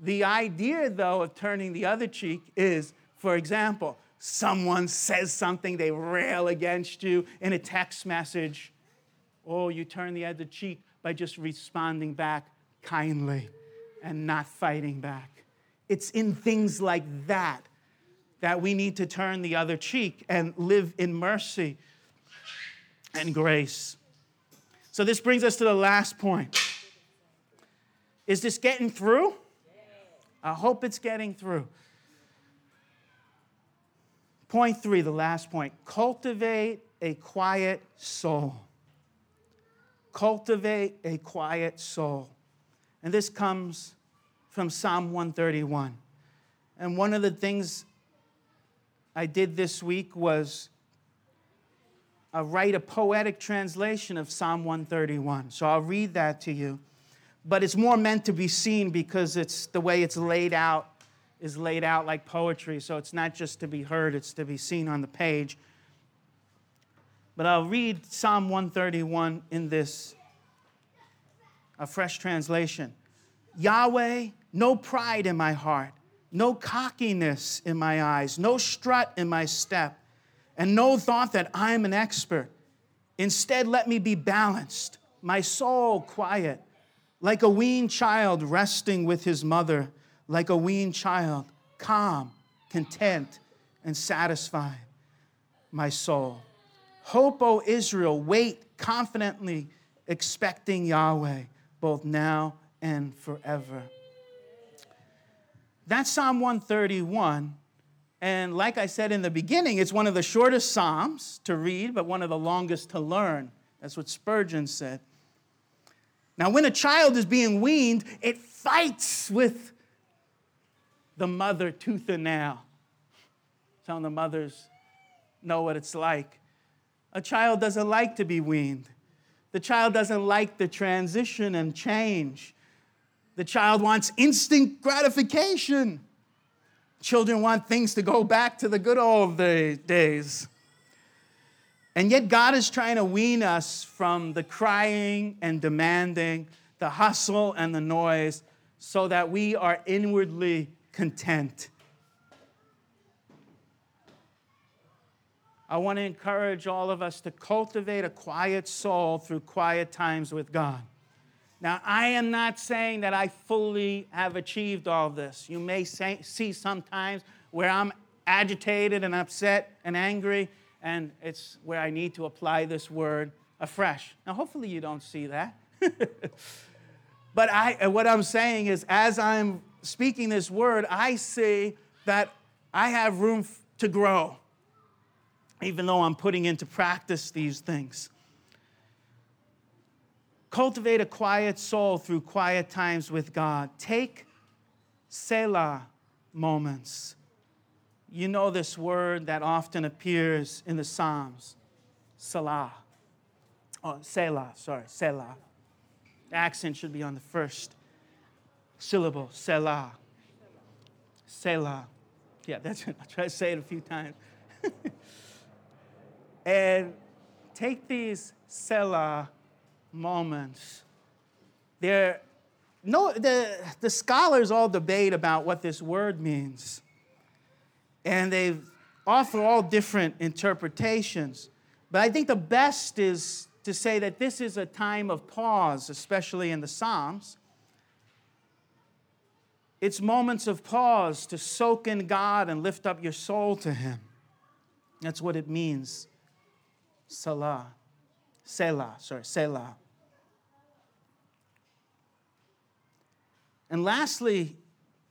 The 0.00 0.24
idea, 0.24 0.88
though, 0.88 1.22
of 1.22 1.34
turning 1.34 1.74
the 1.74 1.84
other 1.84 2.06
cheek 2.06 2.40
is, 2.56 2.94
for 3.18 3.36
example, 3.36 3.98
someone 4.18 4.88
says 4.88 5.32
something, 5.32 5.76
they 5.76 5.90
rail 5.90 6.48
against 6.48 7.02
you 7.02 7.26
in 7.40 7.52
a 7.52 7.58
text 7.58 8.06
message. 8.06 8.72
Oh, 9.46 9.68
you 9.68 9.84
turn 9.84 10.14
the 10.14 10.24
other 10.24 10.46
cheek 10.46 10.80
by 11.02 11.12
just 11.12 11.36
responding 11.36 12.14
back 12.14 12.46
kindly 12.82 13.50
and 14.02 14.26
not 14.26 14.46
fighting 14.46 15.00
back. 15.00 15.44
It's 15.88 16.10
in 16.10 16.34
things 16.34 16.80
like 16.80 17.04
that 17.26 17.66
that 18.40 18.62
we 18.62 18.72
need 18.72 18.96
to 18.96 19.06
turn 19.06 19.42
the 19.42 19.56
other 19.56 19.76
cheek 19.76 20.24
and 20.30 20.54
live 20.56 20.94
in 20.96 21.14
mercy 21.14 21.76
and 23.12 23.34
grace. 23.34 23.96
So, 24.92 25.04
this 25.04 25.20
brings 25.20 25.44
us 25.44 25.56
to 25.56 25.64
the 25.64 25.74
last 25.74 26.18
point. 26.18 26.56
Is 28.26 28.40
this 28.40 28.56
getting 28.56 28.88
through? 28.88 29.34
I 30.42 30.54
hope 30.54 30.84
it's 30.84 30.98
getting 30.98 31.34
through. 31.34 31.68
Point 34.48 34.82
three, 34.82 35.00
the 35.00 35.10
last 35.10 35.50
point 35.50 35.72
cultivate 35.84 36.80
a 37.00 37.14
quiet 37.14 37.82
soul. 37.96 38.56
Cultivate 40.12 40.96
a 41.04 41.18
quiet 41.18 41.78
soul. 41.78 42.28
And 43.02 43.14
this 43.14 43.28
comes 43.28 43.94
from 44.48 44.68
Psalm 44.68 45.12
131. 45.12 45.96
And 46.78 46.96
one 46.96 47.14
of 47.14 47.22
the 47.22 47.30
things 47.30 47.84
I 49.14 49.26
did 49.26 49.56
this 49.56 49.82
week 49.82 50.16
was 50.16 50.68
uh, 52.34 52.44
write 52.44 52.74
a 52.74 52.80
poetic 52.80 53.38
translation 53.38 54.16
of 54.16 54.30
Psalm 54.30 54.64
131. 54.64 55.50
So 55.50 55.66
I'll 55.66 55.80
read 55.80 56.14
that 56.14 56.40
to 56.42 56.52
you 56.52 56.80
but 57.44 57.64
it's 57.64 57.76
more 57.76 57.96
meant 57.96 58.24
to 58.26 58.32
be 58.32 58.48
seen 58.48 58.90
because 58.90 59.36
it's 59.36 59.66
the 59.66 59.80
way 59.80 60.02
it's 60.02 60.16
laid 60.16 60.52
out 60.52 60.86
is 61.40 61.56
laid 61.56 61.82
out 61.82 62.06
like 62.06 62.26
poetry. 62.26 62.80
So 62.80 62.96
it's 62.96 63.12
not 63.12 63.34
just 63.34 63.60
to 63.60 63.68
be 63.68 63.82
heard, 63.82 64.14
it's 64.14 64.32
to 64.34 64.44
be 64.44 64.56
seen 64.56 64.88
on 64.88 65.00
the 65.00 65.08
page. 65.08 65.56
But 67.36 67.46
I'll 67.46 67.64
read 67.64 68.04
Psalm 68.04 68.50
131 68.50 69.42
in 69.50 69.68
this 69.68 70.14
a 71.78 71.86
fresh 71.86 72.18
translation. 72.18 72.92
Yahweh, 73.56 74.28
no 74.52 74.76
pride 74.76 75.26
in 75.26 75.36
my 75.36 75.54
heart, 75.54 75.92
no 76.30 76.54
cockiness 76.54 77.62
in 77.64 77.78
my 77.78 78.02
eyes, 78.02 78.38
no 78.38 78.58
strut 78.58 79.12
in 79.16 79.28
my 79.28 79.46
step, 79.46 79.98
and 80.58 80.74
no 80.74 80.98
thought 80.98 81.32
that 81.32 81.50
I'm 81.54 81.86
an 81.86 81.94
expert. 81.94 82.50
Instead, 83.16 83.66
let 83.66 83.88
me 83.88 83.98
be 83.98 84.14
balanced, 84.14 84.98
my 85.22 85.40
soul 85.40 86.02
quiet 86.02 86.60
like 87.20 87.42
a 87.42 87.48
weaned 87.48 87.90
child 87.90 88.42
resting 88.42 89.04
with 89.04 89.24
his 89.24 89.44
mother, 89.44 89.90
like 90.28 90.48
a 90.48 90.56
weaned 90.56 90.94
child, 90.94 91.46
calm, 91.78 92.32
content, 92.70 93.38
and 93.84 93.96
satisfied, 93.96 94.78
my 95.70 95.88
soul. 95.88 96.40
Hope, 97.02 97.42
O 97.42 97.62
Israel, 97.66 98.20
wait 98.20 98.76
confidently, 98.76 99.68
expecting 100.06 100.86
Yahweh, 100.86 101.42
both 101.80 102.04
now 102.04 102.54
and 102.80 103.14
forever. 103.16 103.82
That's 105.86 106.10
Psalm 106.10 106.40
131. 106.40 107.54
And 108.20 108.56
like 108.56 108.78
I 108.78 108.86
said 108.86 109.12
in 109.12 109.22
the 109.22 109.30
beginning, 109.30 109.78
it's 109.78 109.92
one 109.92 110.06
of 110.06 110.14
the 110.14 110.22
shortest 110.22 110.72
Psalms 110.72 111.40
to 111.44 111.56
read, 111.56 111.94
but 111.94 112.06
one 112.06 112.22
of 112.22 112.28
the 112.28 112.38
longest 112.38 112.90
to 112.90 113.00
learn. 113.00 113.50
That's 113.80 113.96
what 113.96 114.08
Spurgeon 114.08 114.66
said. 114.66 115.00
Now, 116.40 116.48
when 116.48 116.64
a 116.64 116.70
child 116.70 117.18
is 117.18 117.26
being 117.26 117.60
weaned, 117.60 118.02
it 118.22 118.38
fights 118.38 119.30
with 119.30 119.72
the 121.18 121.26
mother 121.26 121.70
tooth 121.70 122.08
and 122.08 122.24
nail. 122.24 122.62
Of 123.86 124.02
the 124.02 124.08
mothers 124.08 124.68
know 125.42 125.62
what 125.62 125.76
it's 125.76 125.94
like. 125.94 126.38
A 127.12 127.20
child 127.20 127.60
doesn't 127.60 127.88
like 127.88 128.16
to 128.16 128.24
be 128.24 128.40
weaned. 128.40 128.88
The 129.52 129.60
child 129.60 129.92
doesn't 129.92 130.24
like 130.24 130.56
the 130.56 130.68
transition 130.68 131.56
and 131.56 131.74
change. 131.74 132.54
The 133.36 133.44
child 133.44 133.82
wants 133.82 134.10
instant 134.16 134.80
gratification. 134.80 136.00
Children 137.02 137.42
want 137.42 137.66
things 137.66 137.92
to 137.94 138.02
go 138.02 138.24
back 138.24 138.56
to 138.58 138.68
the 138.68 138.78
good 138.78 138.96
old 138.96 139.36
days. 139.36 140.48
And 141.96 142.10
yet, 142.10 142.28
God 142.28 142.54
is 142.54 142.70
trying 142.70 142.96
to 142.96 143.04
wean 143.04 143.42
us 143.42 143.82
from 143.82 144.32
the 144.32 144.44
crying 144.44 145.36
and 145.42 145.60
demanding, 145.60 146.48
the 146.78 146.90
hustle 146.90 147.52
and 147.54 147.74
the 147.74 147.80
noise, 147.80 148.42
so 148.78 149.08
that 149.08 149.30
we 149.30 149.56
are 149.56 149.80
inwardly 149.86 150.70
content. 150.92 151.68
I 155.68 155.76
want 155.76 155.98
to 155.98 156.02
encourage 156.02 156.66
all 156.66 156.90
of 156.90 157.00
us 157.00 157.20
to 157.20 157.30
cultivate 157.30 158.04
a 158.04 158.10
quiet 158.10 158.66
soul 158.66 159.18
through 159.18 159.40
quiet 159.40 159.92
times 159.92 160.32
with 160.32 160.50
God. 160.50 160.80
Now, 161.60 161.80
I 161.84 162.06
am 162.06 162.30
not 162.30 162.58
saying 162.58 163.02
that 163.02 163.14
I 163.14 163.28
fully 163.28 164.08
have 164.10 164.34
achieved 164.34 164.88
all 164.88 165.10
this. 165.10 165.48
You 165.48 165.60
may 165.60 165.84
say, 165.84 166.18
see 166.22 166.52
sometimes 166.52 167.22
where 167.50 167.68
I'm 167.68 167.92
agitated 168.26 169.04
and 169.04 169.14
upset 169.14 169.78
and 169.84 169.96
angry, 169.96 170.48
and 170.82 171.12
it's 171.22 171.58
where 171.64 171.80
I 171.80 171.90
need 171.90 172.14
to 172.14 172.24
apply 172.24 172.64
this 172.64 172.90
word 172.90 173.32
afresh. 173.58 174.14
Now, 174.26 174.34
hopefully, 174.34 174.68
you 174.68 174.80
don't 174.80 175.02
see 175.02 175.26
that. 175.26 175.56
but 177.34 177.50
I, 177.50 177.86
what 177.86 178.06
I'm 178.06 178.22
saying 178.22 178.66
is, 178.66 178.84
as 178.88 179.18
I'm 179.18 179.62
speaking 179.82 180.28
this 180.28 180.50
word, 180.50 180.86
I 180.88 181.16
see 181.16 181.76
that 182.04 182.32
I 182.72 182.90
have 182.90 183.20
room 183.20 183.46
to 183.78 183.88
grow, 183.88 184.36
even 185.62 185.86
though 185.86 186.02
I'm 186.02 186.14
putting 186.14 186.44
into 186.44 186.66
practice 186.66 187.30
these 187.30 187.60
things. 187.60 188.10
Cultivate 190.50 191.00
a 191.00 191.06
quiet 191.06 191.58
soul 191.58 191.98
through 191.98 192.22
quiet 192.22 192.70
times 192.70 193.10
with 193.10 193.32
God. 193.32 193.70
Take 193.78 194.26
Selah 195.08 195.86
moments. 196.32 197.14
You 198.12 198.28
know 198.28 198.50
this 198.50 198.76
word 198.76 199.26
that 199.26 199.42
often 199.42 199.84
appears 199.84 200.62
in 200.66 200.76
the 200.76 200.84
Psalms, 200.84 201.56
Salah. 202.16 202.72
Oh, 203.84 203.98
Selah, 204.02 204.52
sorry, 204.56 204.82
Selah. 204.86 205.36
The 206.30 206.36
accent 206.36 206.76
should 206.76 206.92
be 206.92 207.02
on 207.02 207.14
the 207.14 207.20
first 207.20 207.76
syllable, 208.78 209.28
Selah. 209.32 209.92
Selah. 211.26 211.86
Yeah, 212.46 212.58
that's 212.62 212.86
it. 212.88 212.96
I'll 213.00 213.06
try 213.06 213.24
to 213.24 213.30
say 213.30 213.52
it 213.52 213.58
a 213.58 213.62
few 213.62 213.80
times. 213.80 214.14
and 216.44 216.92
take 217.54 217.86
these 217.86 218.32
Selah 218.48 219.30
moments. 219.92 220.82
They're 221.78 222.20
no, 222.82 223.12
the, 223.12 223.58
the 223.80 223.90
scholars 223.90 224.50
all 224.50 224.68
debate 224.68 225.12
about 225.12 225.44
what 225.44 225.60
this 225.60 225.82
word 225.82 226.18
means. 226.18 226.80
And 228.04 228.32
they 228.32 228.56
offer 229.06 229.42
all 229.42 229.62
different 229.62 230.16
interpretations. 230.18 231.50
But 231.90 232.02
I 232.02 232.08
think 232.08 232.28
the 232.28 232.36
best 232.36 232.98
is 232.98 233.48
to 233.64 233.74
say 233.74 233.98
that 233.98 234.18
this 234.18 234.40
is 234.40 234.56
a 234.56 234.66
time 234.66 235.10
of 235.10 235.26
pause, 235.26 235.90
especially 235.90 236.50
in 236.50 236.60
the 236.60 236.68
Psalms. 236.68 237.36
It's 239.80 240.00
moments 240.00 240.46
of 240.46 240.62
pause 240.62 241.26
to 241.26 241.38
soak 241.38 241.86
in 241.86 242.06
God 242.06 242.48
and 242.48 242.62
lift 242.62 242.86
up 242.86 243.02
your 243.02 243.12
soul 243.12 243.56
to 243.56 243.72
Him. 243.72 243.98
That's 245.00 245.22
what 245.22 245.36
it 245.36 245.48
means. 245.48 246.06
Salah. 247.08 247.74
Selah, 248.44 248.96
sorry, 248.98 249.24
Selah. 249.24 249.76
And 253.70 253.84
lastly, 253.84 254.56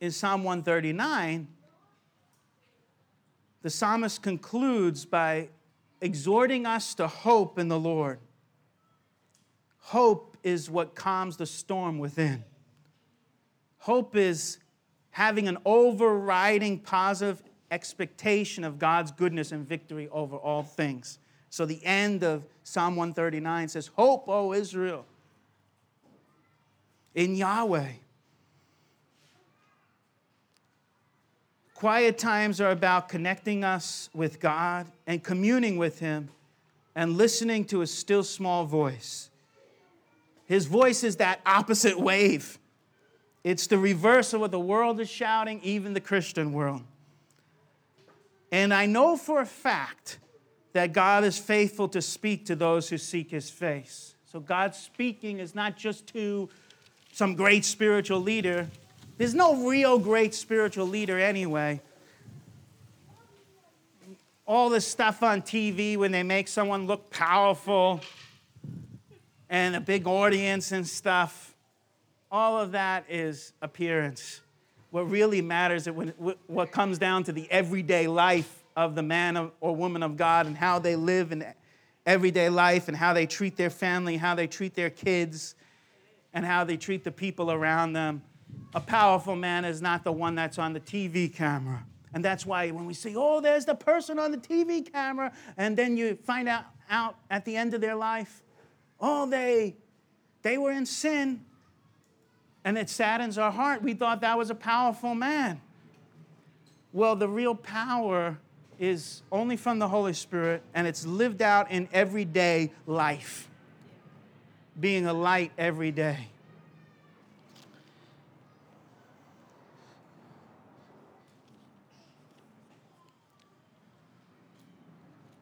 in 0.01 0.11
Psalm 0.11 0.43
139, 0.43 1.47
the 3.61 3.69
psalmist 3.69 4.21
concludes 4.21 5.05
by 5.05 5.49
exhorting 6.01 6.65
us 6.65 6.95
to 6.95 7.07
hope 7.07 7.59
in 7.59 7.67
the 7.67 7.79
Lord. 7.79 8.19
Hope 9.79 10.37
is 10.43 10.69
what 10.69 10.95
calms 10.95 11.37
the 11.37 11.45
storm 11.45 11.99
within. 11.99 12.43
Hope 13.79 14.15
is 14.15 14.59
having 15.11 15.47
an 15.47 15.57
overriding 15.65 16.79
positive 16.79 17.41
expectation 17.71 18.63
of 18.63 18.79
God's 18.79 19.11
goodness 19.11 19.51
and 19.51 19.67
victory 19.67 20.07
over 20.09 20.35
all 20.35 20.63
things. 20.63 21.19
So 21.49 21.65
the 21.65 21.83
end 21.85 22.23
of 22.23 22.45
Psalm 22.63 22.95
139 22.95 23.69
says, 23.69 23.87
Hope, 23.87 24.27
O 24.27 24.53
Israel, 24.53 25.05
in 27.15 27.35
Yahweh. 27.35 27.93
Quiet 31.79 32.17
times 32.17 32.59
are 32.59 32.71
about 32.71 33.07
connecting 33.07 33.63
us 33.63 34.09
with 34.13 34.41
God 34.41 34.85
and 35.07 35.23
communing 35.23 35.77
with 35.77 35.99
Him 35.99 36.27
and 36.93 37.15
listening 37.15 37.63
to 37.67 37.79
His 37.79 37.93
still 37.93 38.21
small 38.21 38.65
voice. 38.65 39.29
His 40.45 40.65
voice 40.65 41.05
is 41.05 41.15
that 41.15 41.39
opposite 41.45 41.97
wave. 41.97 42.59
It's 43.45 43.67
the 43.67 43.77
reverse 43.77 44.33
of 44.33 44.41
what 44.41 44.51
the 44.51 44.59
world 44.59 44.99
is 44.99 45.09
shouting, 45.09 45.61
even 45.63 45.93
the 45.93 46.01
Christian 46.01 46.51
world. 46.51 46.81
And 48.51 48.73
I 48.73 48.85
know 48.85 49.15
for 49.15 49.39
a 49.39 49.45
fact 49.45 50.19
that 50.73 50.91
God 50.91 51.23
is 51.23 51.37
faithful 51.37 51.87
to 51.87 52.01
speak 52.01 52.45
to 52.47 52.57
those 52.57 52.89
who 52.89 52.97
seek 52.97 53.31
His 53.31 53.49
face. 53.49 54.15
So 54.29 54.41
God's 54.41 54.77
speaking 54.77 55.39
is 55.39 55.55
not 55.55 55.77
just 55.77 56.07
to 56.07 56.49
some 57.13 57.35
great 57.35 57.63
spiritual 57.63 58.19
leader, 58.19 58.67
there's 59.19 59.35
no 59.35 59.67
real 59.67 59.99
great 59.99 60.33
spiritual 60.33 60.87
leader 60.87 61.19
anyway. 61.19 61.81
All 64.47 64.69
this 64.69 64.87
stuff 64.87 65.21
on 65.21 65.41
TV 65.41 65.97
when 65.97 66.13
they 66.13 66.23
make 66.23 66.47
someone 66.47 66.87
look 66.87 67.11
powerful 67.11 67.99
and 69.49 69.75
a 69.75 69.81
big 69.81 70.07
audience 70.07 70.71
and 70.71 70.87
stuff, 70.87 71.53
all 72.31 72.61
of 72.61 72.71
that 72.71 73.03
is 73.09 73.51
appearance. 73.61 74.39
What 74.91 75.09
really 75.09 75.41
matters 75.41 75.85
is 75.85 75.93
what 76.47 76.71
comes 76.71 76.97
down 76.97 77.25
to 77.25 77.33
the 77.33 77.51
everyday 77.51 78.07
life 78.07 78.63
of 78.77 78.95
the 78.95 79.03
man 79.03 79.51
or 79.59 79.75
woman 79.75 80.01
of 80.01 80.15
God 80.15 80.45
and 80.45 80.55
how 80.55 80.79
they 80.79 80.95
live 80.95 81.33
in 81.33 81.45
everyday 82.05 82.47
life 82.47 82.87
and 82.87 82.95
how 82.95 83.11
they 83.11 83.25
treat 83.25 83.57
their 83.57 83.69
family, 83.69 84.15
how 84.15 84.33
they 84.33 84.47
treat 84.47 84.75
their 84.75 84.89
kids, 84.89 85.55
and 86.33 86.45
how 86.45 86.63
they 86.63 86.77
treat 86.77 87.03
the 87.03 87.11
people 87.11 87.51
around 87.51 87.91
them 87.91 88.21
a 88.73 88.79
powerful 88.79 89.35
man 89.35 89.65
is 89.65 89.81
not 89.81 90.03
the 90.03 90.11
one 90.11 90.35
that's 90.35 90.59
on 90.59 90.73
the 90.73 90.79
TV 90.79 91.33
camera. 91.33 91.83
And 92.13 92.23
that's 92.23 92.45
why 92.45 92.69
when 92.71 92.85
we 92.85 92.93
say, 92.93 93.13
oh, 93.15 93.39
there's 93.41 93.65
the 93.65 93.75
person 93.75 94.19
on 94.19 94.31
the 94.31 94.37
TV 94.37 94.91
camera, 94.91 95.31
and 95.57 95.77
then 95.77 95.97
you 95.97 96.17
find 96.23 96.47
out, 96.47 96.65
out 96.89 97.15
at 97.29 97.45
the 97.45 97.55
end 97.55 97.73
of 97.73 97.81
their 97.81 97.95
life, 97.95 98.41
oh, 98.99 99.29
they, 99.29 99.75
they 100.41 100.57
were 100.57 100.71
in 100.71 100.85
sin. 100.85 101.45
And 102.63 102.77
it 102.77 102.89
saddens 102.89 103.37
our 103.37 103.51
heart. 103.51 103.81
We 103.81 103.93
thought 103.93 104.21
that 104.21 104.37
was 104.37 104.49
a 104.49 104.55
powerful 104.55 105.15
man. 105.15 105.61
Well, 106.91 107.15
the 107.15 107.29
real 107.29 107.55
power 107.55 108.37
is 108.79 109.21
only 109.31 109.57
from 109.57 109.79
the 109.79 109.87
Holy 109.87 110.13
Spirit, 110.13 110.63
and 110.73 110.87
it's 110.87 111.05
lived 111.05 111.41
out 111.41 111.69
in 111.69 111.87
everyday 111.93 112.71
life, 112.87 113.49
being 114.79 115.05
a 115.05 115.13
light 115.13 115.51
every 115.57 115.91
day. 115.91 116.29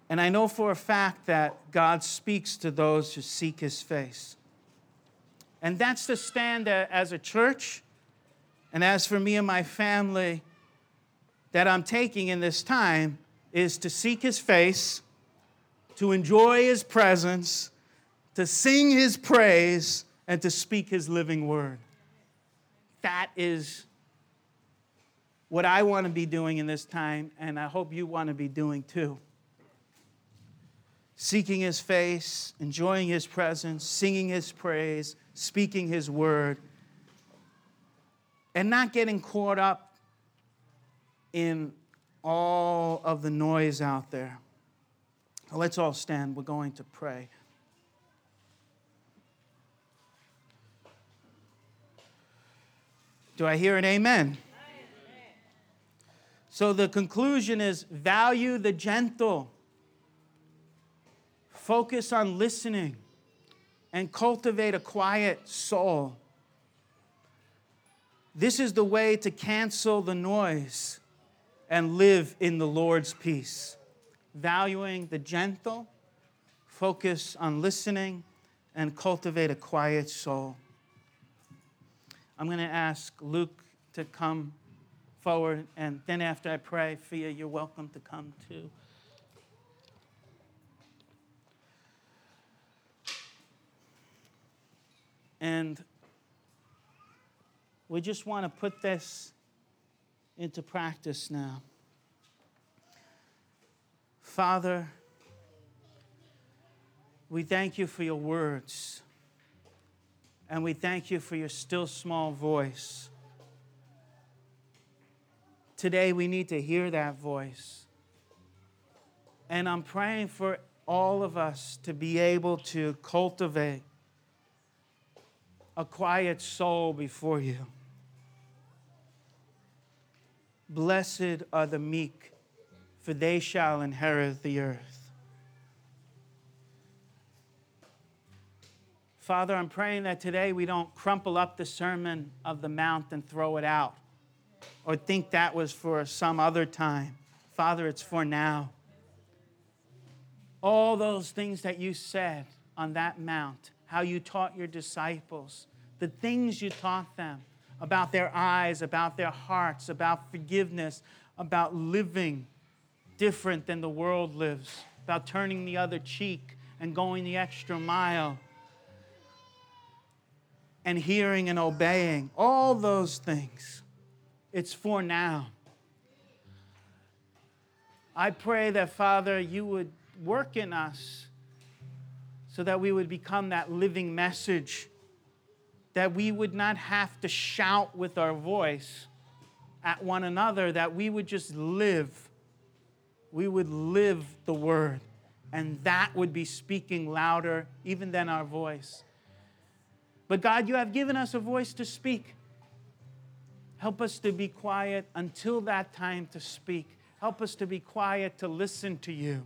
And 0.10 0.22
I 0.22 0.30
know 0.30 0.48
for 0.48 0.72
a 0.72 0.76
fact 0.76 1.26
that 1.26 1.56
God 1.72 2.04
speaks 2.04 2.56
to 2.58 2.72
those 2.72 3.14
who 3.14 3.22
seek 3.22 3.60
his 3.60 3.82
face. 3.82 4.38
And 5.62 5.78
that's 5.78 6.06
the 6.06 6.16
stand 6.16 6.68
as 6.68 7.12
a 7.12 7.18
church, 7.18 7.84
and 8.72 8.84
as 8.84 9.06
for 9.06 9.20
me 9.20 9.36
and 9.36 9.48
my 9.48 9.64
family, 9.64 10.42
that 11.52 11.68
I'm 11.68 11.84
taking 11.84 12.28
in 12.28 12.40
this 12.40 12.64
time 12.64 13.18
is 13.52 13.78
to 13.80 13.90
seek 13.90 14.22
his 14.22 14.40
face, 14.40 15.02
to 15.96 16.12
enjoy 16.12 16.64
his 16.64 16.84
presence, 16.84 17.72
to 18.36 18.46
sing 18.46 18.92
his 18.92 19.18
praise, 19.18 20.06
and 20.28 20.42
to 20.42 20.52
speak 20.52 20.90
his 20.90 21.10
living 21.10 21.48
word. 21.48 21.80
That 23.02 23.32
is 23.36 23.86
what 25.50 25.66
I 25.66 25.84
want 25.84 26.06
to 26.06 26.12
be 26.12 26.26
doing 26.26 26.60
in 26.60 26.68
this 26.68 26.86
time, 26.86 27.32
and 27.40 27.60
I 27.60 27.68
hope 27.68 27.94
you 27.94 28.06
want 28.06 28.28
to 28.28 28.34
be 28.34 28.48
doing 28.48 28.84
too 28.84 29.18
seeking 31.20 31.60
his 31.60 31.80
face, 31.80 32.54
enjoying 32.60 33.08
his 33.08 33.26
presence, 33.26 33.84
singing 33.84 34.30
his 34.30 34.52
praise, 34.52 35.16
speaking 35.34 35.88
his 35.88 36.12
word, 36.12 36.60
and 38.54 38.70
not 38.70 38.94
getting 38.94 39.20
caught 39.20 39.58
up 39.58 39.96
in 41.34 41.74
all 42.24 43.02
of 43.04 43.24
the 43.24 43.32
noise 43.32 43.82
out 43.82 44.12
there. 44.12 44.40
Let's 45.52 45.80
all 45.80 45.94
stand. 45.94 46.36
We're 46.36 46.44
going 46.44 46.74
to 46.74 46.84
pray. 46.84 47.30
Do 53.38 53.48
I 53.48 53.58
hear 53.58 53.78
an 53.78 53.86
amen? 53.86 54.38
So 56.50 56.74
the 56.74 56.88
conclusion 56.88 57.60
is 57.60 57.84
value 57.90 58.60
the 58.60 58.74
gentle 58.74 59.52
Focus 61.68 62.14
on 62.14 62.38
listening 62.38 62.96
and 63.92 64.10
cultivate 64.10 64.74
a 64.74 64.80
quiet 64.80 65.50
soul. 65.50 66.16
This 68.34 68.62
is 68.62 68.72
the 68.72 68.86
way 68.86 69.18
to 69.18 69.30
cancel 69.30 70.02
the 70.02 70.16
noise 70.16 71.02
and 71.70 71.96
live 71.96 72.38
in 72.40 72.58
the 72.58 72.66
Lord's 72.66 73.14
peace. 73.14 73.76
Valuing 74.34 75.08
the 75.08 75.20
gentle, 75.20 75.86
focus 76.68 77.36
on 77.38 77.62
listening, 77.62 78.24
and 78.74 78.96
cultivate 78.96 79.52
a 79.52 79.56
quiet 79.56 80.10
soul. 80.10 80.56
I'm 82.40 82.46
going 82.46 82.60
to 82.60 82.64
ask 82.64 83.12
Luke 83.20 83.62
to 83.92 84.06
come 84.06 84.54
forward, 85.20 85.68
and 85.76 86.00
then 86.06 86.22
after 86.22 86.50
I 86.50 86.56
pray, 86.56 86.96
Fia, 86.96 87.30
you're 87.30 87.50
welcome 87.50 87.90
to 87.90 88.00
come 88.00 88.32
too. 88.48 88.70
And 95.48 95.82
we 97.88 98.02
just 98.02 98.26
want 98.26 98.44
to 98.44 98.50
put 98.50 98.82
this 98.82 99.32
into 100.38 100.62
practice 100.62 101.32
now. 101.32 101.62
Father, 104.22 104.90
we 107.30 107.44
thank 107.44 107.78
you 107.78 107.88
for 107.88 108.04
your 108.04 108.20
words. 108.20 109.02
And 110.50 110.66
we 110.66 110.74
thank 110.74 111.12
you 111.12 111.22
for 111.22 111.38
your 111.38 111.48
still 111.48 111.88
small 111.88 112.34
voice. 112.34 113.10
Today 115.78 116.12
we 116.12 116.28
need 116.28 116.50
to 116.50 116.62
hear 116.62 116.92
that 116.92 117.20
voice. 117.20 117.86
And 119.50 119.70
I'm 119.70 119.84
praying 119.84 120.28
for 120.28 120.58
all 120.86 121.24
of 121.24 121.38
us 121.38 121.80
to 121.84 121.94
be 121.94 122.18
able 122.18 122.58
to 122.58 122.98
cultivate 123.02 123.84
a 125.78 125.86
quiet 125.86 126.42
soul 126.42 126.92
before 126.92 127.40
you. 127.40 127.68
Blessed 130.68 131.44
are 131.54 131.68
the 131.68 131.80
meek, 131.80 132.34
for 133.02 133.14
they 133.14 133.40
shall 133.40 133.82
inherit 133.82 134.42
the 134.42 134.60
earth. 134.60 135.12
Father, 139.20 139.56
I'm 139.56 139.70
praying 139.70 140.04
that 140.04 140.20
today 140.20 140.52
we 140.52 140.66
don't 140.66 140.94
crumple 140.96 141.38
up 141.38 141.58
the 141.58 141.66
Sermon 141.66 142.32
of 142.44 142.62
the 142.62 142.70
Mount 142.70 143.06
and 143.12 143.28
throw 143.28 143.58
it 143.58 143.64
out 143.64 143.96
or 144.84 144.96
think 144.96 145.32
that 145.32 145.54
was 145.54 145.72
for 145.72 146.06
some 146.06 146.40
other 146.40 146.66
time. 146.66 147.18
Father, 147.56 147.88
it's 147.88 148.02
for 148.02 148.26
now. 148.26 148.72
All 150.62 150.98
those 150.98 151.30
things 151.32 151.62
that 151.62 151.78
you 151.78 151.94
said 151.94 152.46
on 152.78 152.94
that 152.94 153.20
mount, 153.20 153.72
how 153.88 154.02
you 154.02 154.20
taught 154.20 154.56
your 154.56 154.68
disciples, 154.68 155.68
the 156.00 156.08
things 156.08 156.62
you 156.62 156.70
taught 156.70 157.18
them 157.18 157.42
about 157.82 158.12
their 158.12 158.32
eyes, 158.34 158.82
about 158.82 159.18
their 159.18 159.32
hearts, 159.32 159.90
about 159.90 160.30
forgiveness, 160.32 161.02
about 161.38 161.76
living 161.76 162.46
different 163.18 163.66
than 163.66 163.82
the 163.82 163.90
world 163.90 164.36
lives, 164.36 164.84
about 165.04 165.26
turning 165.26 165.66
the 165.66 165.78
other 165.78 166.00
cheek 166.00 166.58
and 166.80 166.96
going 166.96 167.24
the 167.24 167.38
extra 167.38 167.80
mile, 167.80 168.38
and 170.86 170.98
hearing 170.98 171.50
and 171.50 171.60
obeying, 171.60 172.30
all 172.38 172.76
those 172.76 173.18
things. 173.18 173.84
It's 174.54 174.74
for 174.74 175.02
now. 175.02 175.48
I 178.16 178.32
pray 178.32 178.72
that, 178.72 178.92
Father, 178.92 179.40
you 179.40 179.66
would 179.66 179.92
work 180.24 180.58
in 180.58 180.74
us 180.74 181.27
so 182.58 182.64
that 182.64 182.82
we 182.82 182.92
would 182.92 183.08
become 183.08 183.50
that 183.50 183.72
living 183.72 184.16
message, 184.16 184.90
that 185.94 186.16
we 186.16 186.32
would 186.32 186.56
not 186.56 186.76
have 186.76 187.22
to 187.22 187.28
shout 187.28 187.96
with 187.96 188.18
our 188.18 188.34
voice 188.34 189.06
at 189.84 190.04
one 190.04 190.24
another, 190.24 190.72
that 190.72 190.96
we 190.96 191.08
would 191.08 191.28
just 191.28 191.56
live. 191.56 192.10
We 193.32 193.48
would 193.48 193.70
live 193.70 194.26
the 194.48 194.56
word, 194.56 195.02
and 195.54 195.78
that 195.84 196.16
would 196.16 196.34
be 196.34 196.46
speaking 196.46 197.12
louder 197.12 197.68
even 197.86 198.12
than 198.12 198.28
our 198.28 198.44
voice. 198.44 199.04
But 200.28 200.42
God, 200.42 200.68
you 200.68 200.74
have 200.74 200.92
given 200.92 201.16
us 201.16 201.36
a 201.36 201.40
voice 201.40 201.74
to 201.74 201.86
speak. 201.86 202.34
Help 203.78 204.02
us 204.02 204.18
to 204.18 204.32
be 204.32 204.48
quiet 204.48 205.06
until 205.14 205.62
that 205.62 205.94
time 205.94 206.28
to 206.32 206.40
speak. 206.40 206.88
Help 207.20 207.40
us 207.40 207.54
to 207.54 207.68
be 207.68 207.80
quiet 207.80 208.40
to 208.40 208.48
listen 208.48 208.98
to 208.98 209.14
you, 209.14 209.46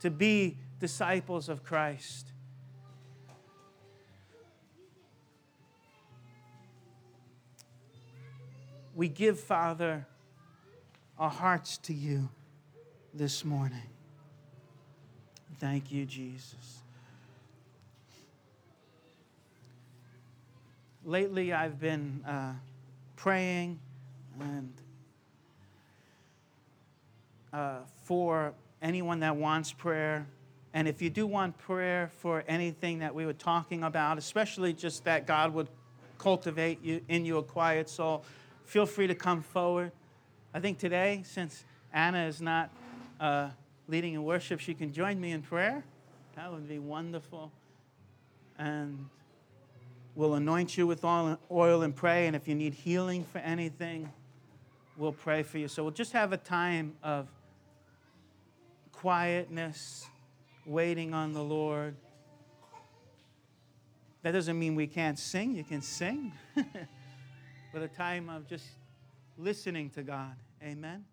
to 0.00 0.10
be 0.10 0.56
disciples 0.78 1.48
of 1.48 1.62
Christ. 1.62 2.32
We 8.94 9.08
give, 9.08 9.38
Father, 9.38 10.06
our 11.18 11.30
hearts 11.30 11.78
to 11.78 11.94
you 11.94 12.28
this 13.14 13.44
morning. 13.44 13.90
Thank 15.58 15.92
you, 15.92 16.04
Jesus. 16.04 16.82
Lately, 21.04 21.52
I've 21.52 21.78
been. 21.78 22.24
Uh, 22.26 22.52
praying 23.18 23.80
and 24.38 24.72
uh, 27.52 27.78
for 28.04 28.54
anyone 28.80 29.20
that 29.20 29.34
wants 29.34 29.72
prayer. 29.72 30.24
And 30.78 30.86
if 30.86 31.02
you 31.02 31.10
do 31.10 31.26
want 31.26 31.58
prayer 31.58 32.08
for 32.20 32.44
anything 32.46 33.00
that 33.00 33.12
we 33.12 33.26
were 33.26 33.32
talking 33.32 33.82
about, 33.82 34.16
especially 34.16 34.72
just 34.72 35.02
that 35.06 35.26
God 35.26 35.52
would 35.52 35.66
cultivate 36.18 36.80
you, 36.84 37.00
in 37.08 37.24
you 37.24 37.38
a 37.38 37.42
quiet 37.42 37.88
soul, 37.90 38.24
feel 38.64 38.86
free 38.86 39.08
to 39.08 39.14
come 39.16 39.42
forward. 39.42 39.90
I 40.54 40.60
think 40.60 40.78
today, 40.78 41.24
since 41.24 41.64
Anna 41.92 42.26
is 42.26 42.40
not 42.40 42.70
uh, 43.18 43.48
leading 43.88 44.14
in 44.14 44.22
worship, 44.22 44.60
she 44.60 44.72
can 44.72 44.92
join 44.92 45.20
me 45.20 45.32
in 45.32 45.42
prayer. 45.42 45.82
That 46.36 46.52
would 46.52 46.68
be 46.68 46.78
wonderful. 46.78 47.50
And 48.56 49.08
We'll 50.14 50.34
anoint 50.34 50.78
you 50.78 50.86
with 50.86 51.04
oil 51.04 51.82
and 51.82 51.96
pray. 51.96 52.28
And 52.28 52.36
if 52.36 52.46
you 52.46 52.54
need 52.54 52.74
healing 52.74 53.24
for 53.24 53.38
anything, 53.38 54.12
we'll 54.96 55.12
pray 55.12 55.42
for 55.42 55.58
you. 55.58 55.66
So 55.66 55.82
we'll 55.82 55.90
just 55.90 56.12
have 56.12 56.32
a 56.32 56.36
time 56.36 56.94
of 57.02 57.26
quietness, 58.92 60.06
waiting 60.68 61.14
on 61.14 61.32
the 61.32 61.42
Lord. 61.42 61.96
That 64.22 64.32
doesn't 64.32 64.58
mean 64.58 64.74
we 64.74 64.86
can't 64.86 65.18
sing. 65.18 65.54
You 65.54 65.64
can 65.64 65.80
sing. 65.80 66.32
but 67.72 67.82
a 67.82 67.88
time 67.88 68.28
of 68.28 68.46
just 68.46 68.66
listening 69.36 69.90
to 69.90 70.02
God. 70.02 70.34
Amen. 70.62 71.04